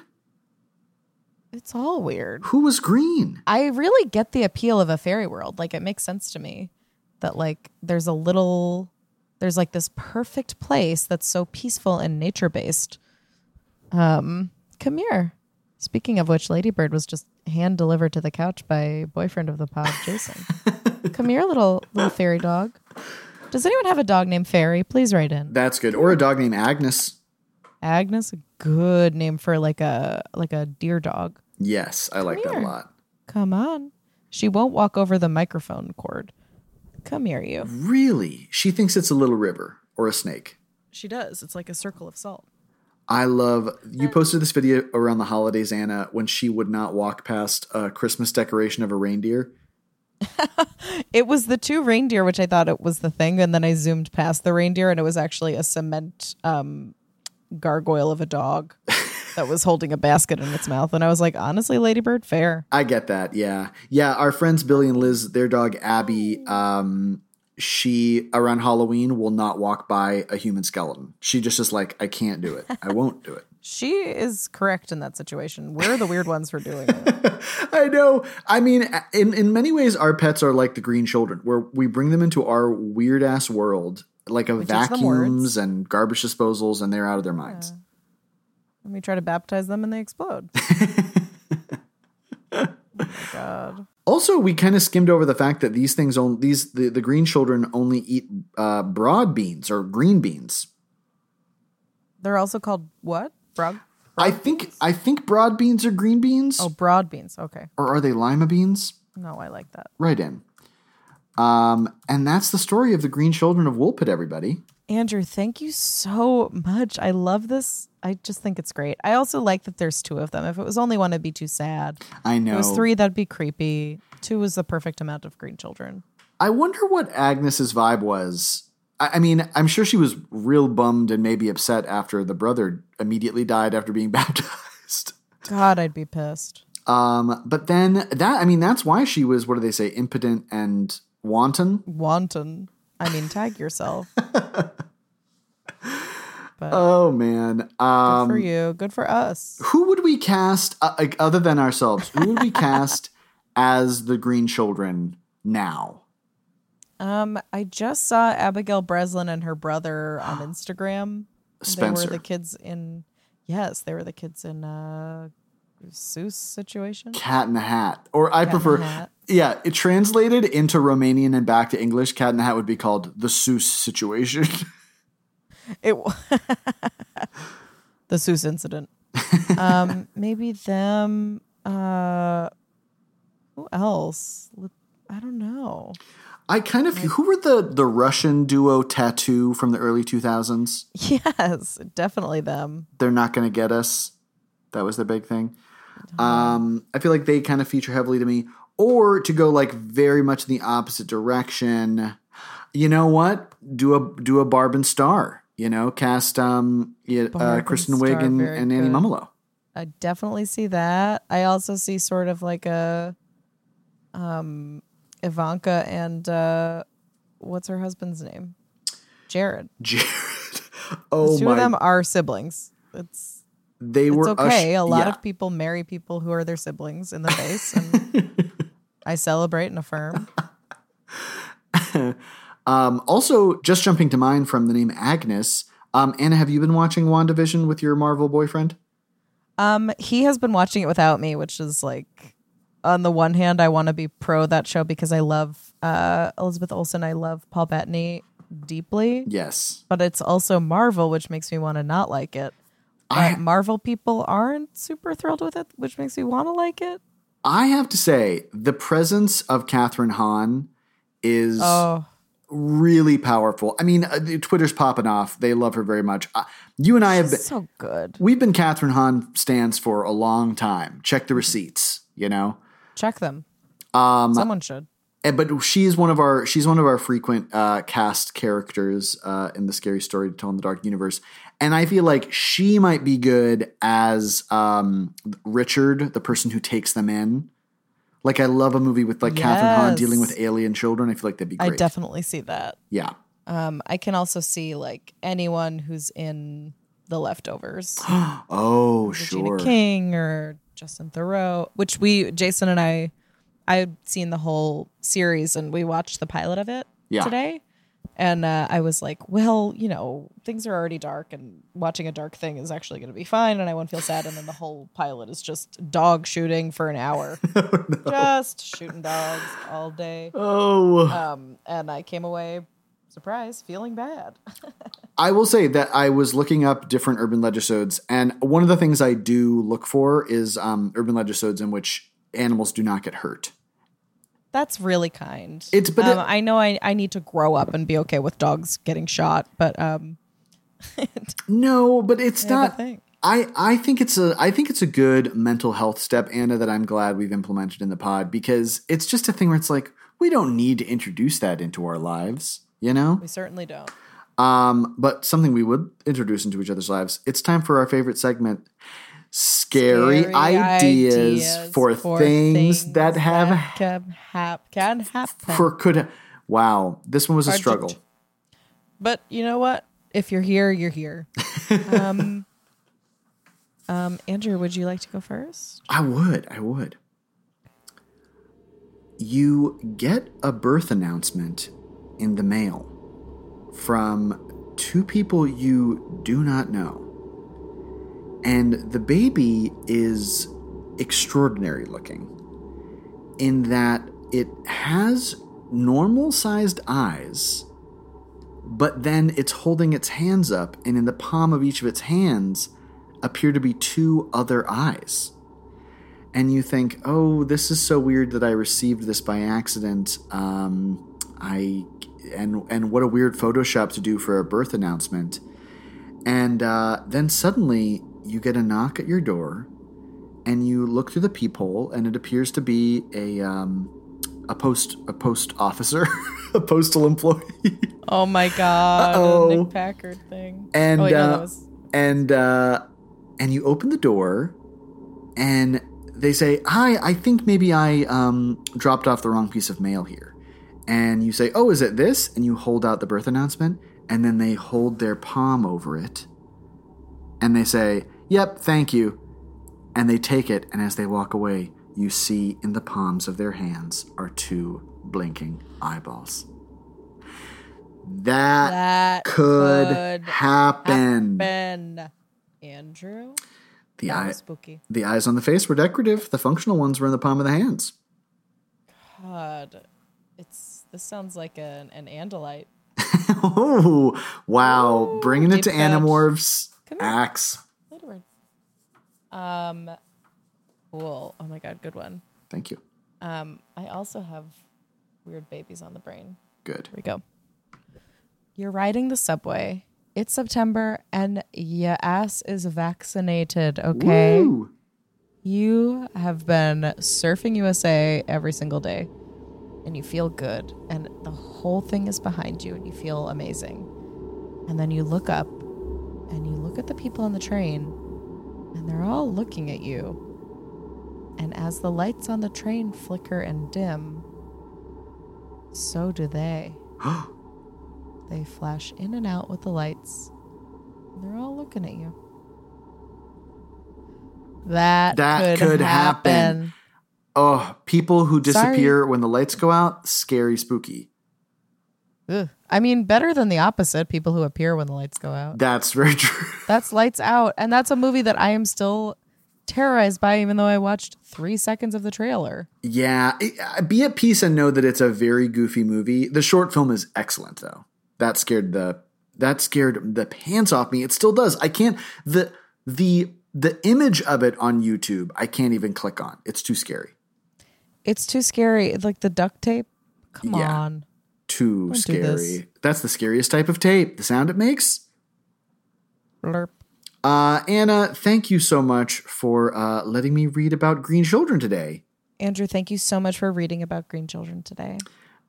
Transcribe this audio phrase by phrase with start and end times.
[1.51, 2.41] it's all weird.
[2.47, 3.41] Who was green?
[3.47, 5.57] I really get the appeal of a fairy world.
[5.57, 6.69] Like it makes sense to me
[7.21, 8.91] that like there's a little
[9.39, 12.99] there's like this perfect place that's so peaceful and nature based.
[13.95, 15.33] Um, come here.
[15.77, 19.67] Speaking of which, Ladybird was just hand delivered to the couch by boyfriend of the
[19.67, 20.43] pod, Jason.
[21.13, 22.77] come here, little little fairy dog.
[23.51, 24.83] Does anyone have a dog named Fairy?
[24.83, 25.53] Please write in.
[25.53, 25.95] That's good.
[25.95, 27.21] Or a dog named Agnes.
[27.81, 31.39] Agnes, a good name for like a like a deer dog.
[31.57, 32.91] Yes, I like that a lot.
[33.27, 33.91] Come on.
[34.29, 36.33] She won't walk over the microphone cord.
[37.05, 37.63] Come here, you.
[37.65, 38.49] Really?
[38.51, 40.57] She thinks it's a little river or a snake.
[40.91, 41.43] She does.
[41.43, 42.45] It's like a circle of salt.
[43.07, 47.25] I love you posted this video around the holidays, Anna, when she would not walk
[47.25, 49.51] past a Christmas decoration of a reindeer.
[51.13, 53.73] It was the two reindeer, which I thought it was the thing, and then I
[53.73, 56.93] zoomed past the reindeer, and it was actually a cement um,
[57.59, 58.75] gargoyle of a dog
[59.35, 60.93] that was holding a basket in its mouth.
[60.93, 62.65] And I was like, honestly, Ladybird, fair.
[62.71, 63.33] I get that.
[63.33, 63.69] Yeah.
[63.89, 64.13] Yeah.
[64.15, 67.21] Our friends Billy and Liz, their dog Abby, um,
[67.57, 71.13] she around Halloween will not walk by a human skeleton.
[71.19, 72.65] She just is like, I can't do it.
[72.81, 73.45] I won't do it.
[73.67, 75.73] She is correct in that situation.
[75.73, 77.41] We're the weird ones for doing it.
[77.73, 78.23] I know.
[78.45, 81.87] I mean, in, in many ways, our pets are like the green children, where we
[81.87, 87.09] bring them into our weird ass world, like of vacuums and garbage disposals, and they're
[87.09, 87.73] out of their minds.
[88.83, 90.47] And we try to baptize them and they explode.
[92.51, 93.87] oh my God.
[94.05, 97.01] Also, we kind of skimmed over the fact that these things only these the, the
[97.01, 98.25] green children only eat
[98.57, 100.67] uh, broad beans or green beans.
[102.21, 103.31] They're also called what?
[103.55, 103.79] Broad?
[104.17, 107.37] I think I think broad beans are green beans, Oh, broad beans.
[107.37, 107.65] Okay.
[107.77, 108.93] or are they lima beans?
[109.15, 109.87] No, I like that.
[109.97, 110.41] Right in.
[111.37, 114.07] Um, and that's the story of the green children of Woolpit.
[114.07, 114.57] Everybody.
[114.87, 116.99] Andrew, thank you so much.
[116.99, 117.89] I love this.
[118.03, 118.97] I just think it's great.
[119.03, 120.45] I also like that there's two of them.
[120.45, 122.03] If it was only one, it'd be too sad.
[122.23, 122.51] I know.
[122.51, 123.99] If it was three, that'd be creepy.
[124.21, 126.03] Two is the perfect amount of green children.
[126.39, 128.69] I wonder what Agnes's vibe was.
[128.99, 132.83] I, I mean, I'm sure she was real bummed and maybe upset after the brother
[132.99, 135.13] immediately died after being baptized.
[135.49, 136.63] God, I'd be pissed.
[136.87, 140.45] Um, but then that I mean, that's why she was what do they say, impotent
[140.51, 141.81] and wanton.
[141.87, 142.69] Wanton.
[142.99, 144.07] I mean, tag yourself.
[146.57, 147.57] But Oh man.
[147.57, 148.73] good Um, for you.
[148.77, 149.59] Good for us.
[149.65, 152.09] Who would we cast uh, like other than ourselves?
[152.09, 153.09] Who would we cast
[153.57, 156.03] as the Green Children now?
[156.97, 161.25] Um, I just saw Abigail Breslin and her brother on Instagram.
[161.59, 162.05] They Spencer.
[162.07, 163.03] were the kids in.
[163.47, 165.29] Yes, they were the kids in uh,
[165.91, 167.13] Seuss situation.
[167.13, 171.69] Cat in the Hat, or I the prefer, yeah, it translated into Romanian and back
[171.71, 172.13] to English.
[172.13, 174.45] Cat in the Hat would be called the Seuss situation.
[175.81, 175.93] It
[178.07, 178.89] the Seuss incident.
[179.57, 181.41] Um, maybe them.
[181.63, 182.49] Uh,
[183.55, 184.49] who else?
[185.09, 185.93] I don't know.
[186.47, 189.55] I kind of who were the the Russian duo t.A.T.u.
[189.55, 190.85] from the early two thousands?
[190.93, 192.87] Yes, definitely them.
[192.99, 194.11] They're not going to get us.
[194.71, 195.55] That was the big thing.
[196.19, 198.45] Um, I feel like they kind of feature heavily to me,
[198.77, 202.15] or to go like very much in the opposite direction.
[202.73, 203.53] You know what?
[203.75, 205.43] Do a do a Barb and Star.
[205.57, 208.89] You know, cast um, yeah, uh, Kristen Wiig and, and Annie.
[208.89, 209.29] Mumolo.
[209.75, 211.23] I definitely see that.
[211.29, 213.15] I also see sort of like a
[214.13, 214.81] um
[215.21, 216.83] Ivanka and uh
[217.39, 218.55] what's her husband's name?
[219.27, 219.69] Jared.
[219.81, 220.07] Jared.
[221.11, 221.51] oh The two my!
[221.51, 222.71] of them are siblings.
[222.93, 223.34] It's
[223.93, 224.75] they it's were okay.
[224.75, 225.09] ush- a lot yeah.
[225.09, 228.51] of people marry people who are their siblings in the face and
[229.05, 230.27] I celebrate and affirm.
[232.67, 235.65] Um, also, just jumping to mind from the name Agnes.
[235.93, 238.75] Um, Anna, have you been watching WandaVision with your Marvel boyfriend?
[239.57, 242.35] Um he has been watching it without me, which is like
[242.83, 246.31] on the one hand I want to be pro that show because I love uh
[246.37, 248.23] Elizabeth Olsen, I love Paul Bettany
[248.65, 249.23] deeply.
[249.27, 249.85] Yes.
[249.87, 252.53] but it's also Marvel, which makes me want to not like it.
[253.09, 257.01] I- Marvel people aren't super thrilled with it, which makes me want to like it.
[257.43, 260.69] I have to say, the presence of Kathryn Hahn
[261.21, 262.05] is Oh,
[262.49, 263.75] really powerful.
[263.79, 265.39] I mean, uh, Twitter's popping off.
[265.39, 266.27] They love her very much.
[266.33, 266.43] Uh,
[266.77, 268.15] you and I have been, so good.
[268.19, 271.01] we've been Kathryn Hahn stands for a long time.
[271.03, 272.57] Check the receipts, you know.
[272.95, 273.45] Check them.
[273.93, 274.87] Um, Someone should.
[275.25, 279.49] And, but she's one of our she's one of our frequent uh, cast characters uh,
[279.55, 281.19] in the scary story to tell in the dark universe,
[281.59, 286.93] and I feel like she might be good as um, Richard, the person who takes
[286.93, 287.49] them in.
[288.23, 291.09] Like I love a movie with like Kathryn Hahn dealing with alien children.
[291.09, 292.77] I feel like that'd be I definitely see that.
[292.89, 293.13] yeah.
[293.47, 296.73] Um, I can also see like anyone who's in
[297.09, 299.57] The Leftovers, Oh Regina sure.
[299.57, 303.11] King or Justin Theroux, which we Jason and I,
[303.67, 307.23] I've seen the whole series and we watched the pilot of it Yeah.
[307.23, 307.61] today.
[308.17, 312.13] And uh, I was like, well, you know, things are already dark, and watching a
[312.13, 314.25] dark thing is actually going to be fine, and I won't feel sad.
[314.25, 317.37] And then the whole pilot is just dog shooting for an hour,
[318.07, 320.31] just shooting dogs all day.
[320.33, 321.07] Oh.
[321.09, 322.61] Um, and I came away,
[323.09, 324.39] surprise, feeling bad.
[325.17, 328.77] I will say that I was looking up different urban legisodes, and one of the
[328.77, 333.15] things I do look for is um, urban legisodes in which animals do not get
[333.15, 333.51] hurt.
[334.55, 335.67] That's really kind.
[335.73, 338.19] It's- but um, it- I know I, I need to grow up and be okay
[338.19, 340.15] with dogs getting shot, but um,
[341.49, 342.79] No, but it's not.
[343.21, 346.69] I I think it's a I think it's a good mental health step, Anna, that
[346.69, 349.91] I'm glad we've implemented in the pod because it's just a thing where it's like
[350.19, 353.19] we don't need to introduce that into our lives, you know.
[353.21, 353.91] we certainly don't.
[354.37, 357.19] Um, but something we would introduce into each other's lives.
[357.25, 358.67] It's time for our favorite segment.
[359.37, 365.55] Scary, Scary ideas, for, things, that have can, hap- can happen.
[365.55, 366.07] for could
[366.47, 367.91] wow this one was a Hard to- struggle
[369.01, 369.85] But you know what?
[370.13, 371.27] If you're here, you're here.
[371.91, 372.45] um,
[373.89, 375.81] um, Andrew, would you like to go first?
[375.89, 376.95] i would i would
[379.17, 381.69] you get a birth announcement
[382.19, 382.89] in the mail
[383.75, 387.01] from two people you do not know
[388.45, 390.47] and the baby is
[390.97, 392.31] extraordinary looking
[393.37, 395.35] in that it has
[395.71, 397.65] normal sized eyes
[398.65, 402.01] but then it's holding its hands up, and in the palm of each of its
[402.01, 402.69] hands
[403.21, 405.31] appear to be two other eyes.
[406.33, 410.17] And you think, oh, this is so weird that I received this by accident.
[410.31, 411.85] Um, I
[412.33, 415.39] and and what a weird Photoshop to do for a birth announcement.
[416.25, 419.67] And uh, then suddenly you get a knock at your door,
[420.45, 423.89] and you look through the peephole, and it appears to be a um,
[424.49, 426.07] a post a post officer,
[426.53, 427.41] a postal employee.
[428.07, 429.49] Oh my god, Uh-oh.
[429.63, 430.69] Nick Packard thing.
[430.73, 432.85] and oh, wait, no, uh, that was and uh,
[433.39, 434.53] and you open the door,
[435.37, 435.81] and
[436.13, 440.03] they say, "Hi, I think maybe I um, dropped off the wrong piece of mail
[440.03, 440.35] here."
[440.87, 444.23] And you say, "Oh, is it this?" And you hold out the birth announcement, and
[444.23, 446.27] then they hold their palm over it,
[447.41, 449.19] And they say, Yep, thank you.
[449.95, 453.37] And they take it, and as they walk away, you see in the palms of
[453.37, 456.45] their hands are two blinking eyeballs.
[458.07, 461.37] That, That could, could happen.
[461.37, 462.11] Ben.
[462.61, 463.33] Andrew?
[463.97, 464.81] The, That eye, spooky.
[464.89, 466.29] the eyes on the face were decorative.
[466.29, 467.93] The functional ones were in the palm of the hands.
[469.21, 469.87] God.
[470.37, 472.65] It's this sounds like an, an Andalite.
[473.41, 475.19] oh, wow.
[475.21, 475.71] Bringing it to.
[475.71, 476.69] Animorphs.
[476.99, 477.59] Ax.
[478.05, 478.23] Word.
[479.31, 479.89] Um
[480.91, 481.35] cool.
[481.39, 482.21] Oh my god, good one.
[482.49, 482.81] Thank you.
[483.21, 484.45] Um, I also have
[485.25, 486.37] weird babies on the brain.
[486.63, 486.87] Good.
[486.87, 487.21] Here we go.
[488.55, 489.85] You're riding the subway.
[490.15, 494.41] It's September and your ass is vaccinated, okay?
[494.41, 494.69] Woo.
[495.43, 499.09] You have been surfing USA every single day
[499.85, 503.91] and you feel good and the whole thing is behind you and you feel amazing.
[504.69, 505.47] And then you look up
[506.31, 507.83] and you look at the people on the train
[508.75, 511.35] and they're all looking at you.
[511.39, 514.23] And as the lights on the train flicker and dim,
[515.71, 516.75] so do they.
[518.29, 520.31] they flash in and out with the lights.
[521.21, 522.13] They're all looking at you.
[524.65, 526.33] That, That could, could happen.
[526.33, 526.73] happen.
[527.37, 528.71] Oh, people who Sorry.
[528.75, 531.09] disappear when the lights go out, scary, spooky.
[532.27, 532.49] Ugh.
[532.69, 535.57] I mean, better than the opposite people who appear when the lights go out.
[535.59, 536.47] That's very true.
[536.67, 537.53] That's Lights Out.
[537.57, 539.17] And that's a movie that I am still
[539.67, 542.67] terrorized by, even though I watched three seconds of the trailer.
[542.81, 546.27] Yeah, uh, be at peace and know that it's a very goofy movie.
[546.27, 547.85] The short film is excellent, though.
[548.17, 549.01] That scared the
[549.37, 551.03] that scared the pants off me.
[551.03, 551.55] It still does.
[551.57, 552.51] I can't the
[552.87, 555.29] the the image of it on YouTube.
[555.35, 556.37] I can't even click on.
[556.45, 557.11] It's too scary.
[558.03, 558.95] It's too scary.
[558.97, 559.87] Like the duct tape.
[560.33, 560.79] Come Yeah.
[560.79, 561.05] on.
[561.47, 562.67] Too Don't scary.
[562.81, 564.17] That's the scariest type of tape.
[564.17, 565.07] The sound it makes.
[566.43, 566.69] Blurp.
[567.23, 572.03] Uh, Anna, thank you so much for uh, letting me read about green children today.
[572.39, 574.99] Andrew, thank you so much for reading about green children today.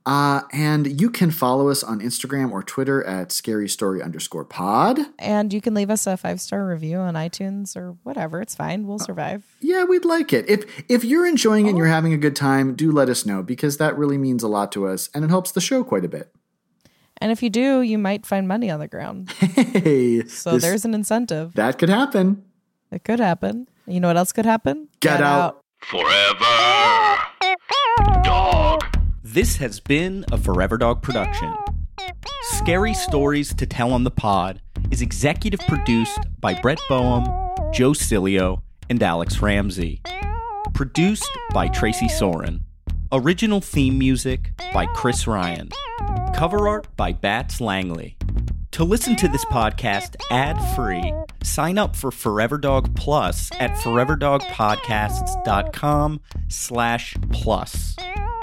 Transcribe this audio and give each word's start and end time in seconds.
Uh, 0.06 0.42
and 0.52 1.00
you 1.00 1.10
can 1.10 1.32
follow 1.32 1.68
us 1.68 1.82
on 1.82 1.98
Instagram 2.00 2.52
or 2.52 2.62
Twitter 2.62 3.02
at 3.04 3.32
scary 3.32 3.68
story 3.68 4.00
underscore 4.00 4.44
pod. 4.44 5.00
And 5.18 5.52
you 5.52 5.60
can 5.60 5.74
leave 5.74 5.90
us 5.90 6.06
a 6.06 6.16
five 6.16 6.40
star 6.40 6.64
review 6.64 6.98
on 6.98 7.14
iTunes 7.14 7.76
or 7.76 7.96
whatever. 8.04 8.40
It's 8.40 8.54
fine. 8.54 8.86
We'll 8.86 9.00
survive. 9.00 9.44
Yeah, 9.60 9.82
we'd 9.82 10.04
like 10.04 10.32
it. 10.32 10.48
If 10.48 10.64
if 10.88 11.04
you're 11.04 11.26
enjoying 11.26 11.66
it 11.66 11.70
and 11.70 11.78
you're 11.78 11.88
having 11.88 12.12
a 12.12 12.16
good 12.18 12.36
time, 12.36 12.74
do 12.76 12.92
let 12.92 13.08
us 13.08 13.26
know 13.26 13.42
because 13.42 13.78
that 13.78 13.98
really 13.98 14.16
means 14.16 14.44
a 14.44 14.48
lot 14.48 14.70
to 14.72 14.86
us 14.86 15.10
and 15.12 15.24
it 15.24 15.28
helps 15.30 15.50
the 15.50 15.60
show 15.60 15.82
quite 15.82 16.04
a 16.04 16.08
bit. 16.08 16.32
And 17.18 17.32
if 17.32 17.42
you 17.42 17.50
do, 17.50 17.80
you 17.82 17.98
might 17.98 18.24
find 18.26 18.46
money 18.46 18.70
on 18.70 18.78
the 18.78 18.86
ground. 18.88 19.30
Hey, 19.40 20.24
So 20.28 20.52
this- 20.52 20.62
there's 20.62 20.84
an 20.84 20.94
incentive. 20.94 21.54
that 21.54 21.78
could 21.78 21.88
happen. 21.88 22.44
It 22.92 23.02
could 23.02 23.18
happen. 23.18 23.66
You 23.88 23.98
know 23.98 24.06
what 24.08 24.16
else 24.16 24.32
could 24.32 24.46
happen? 24.46 24.88
Get 25.00 25.20
out. 25.20 25.62
Forever. 25.80 26.65
This 29.36 29.56
has 29.56 29.80
been 29.80 30.24
a 30.32 30.38
Forever 30.38 30.78
Dog 30.78 31.02
production. 31.02 31.52
Scary 32.52 32.94
Stories 32.94 33.52
to 33.56 33.66
Tell 33.66 33.92
on 33.92 34.02
the 34.02 34.10
Pod 34.10 34.62
is 34.90 35.02
executive 35.02 35.60
produced 35.68 36.18
by 36.40 36.54
Brett 36.54 36.80
Boehm, 36.88 37.24
Joe 37.70 37.90
Cilio, 37.90 38.62
and 38.88 39.02
Alex 39.02 39.42
Ramsey. 39.42 40.00
Produced 40.72 41.30
by 41.52 41.68
Tracy 41.68 42.08
Soren. 42.08 42.64
Original 43.12 43.60
theme 43.60 43.98
music 43.98 44.52
by 44.72 44.86
Chris 44.86 45.26
Ryan. 45.26 45.68
Cover 46.34 46.66
art 46.66 46.86
by 46.96 47.12
Bats 47.12 47.60
Langley. 47.60 48.16
To 48.70 48.84
listen 48.84 49.16
to 49.16 49.28
this 49.28 49.44
podcast 49.44 50.16
ad-free, 50.30 51.12
sign 51.42 51.76
up 51.76 51.94
for 51.94 52.10
Forever 52.10 52.56
Dog 52.56 52.96
Plus 52.96 53.50
at 53.60 53.72
foreverdogpodcasts.com 53.72 56.20
slash 56.48 57.16
plus. 57.30 57.96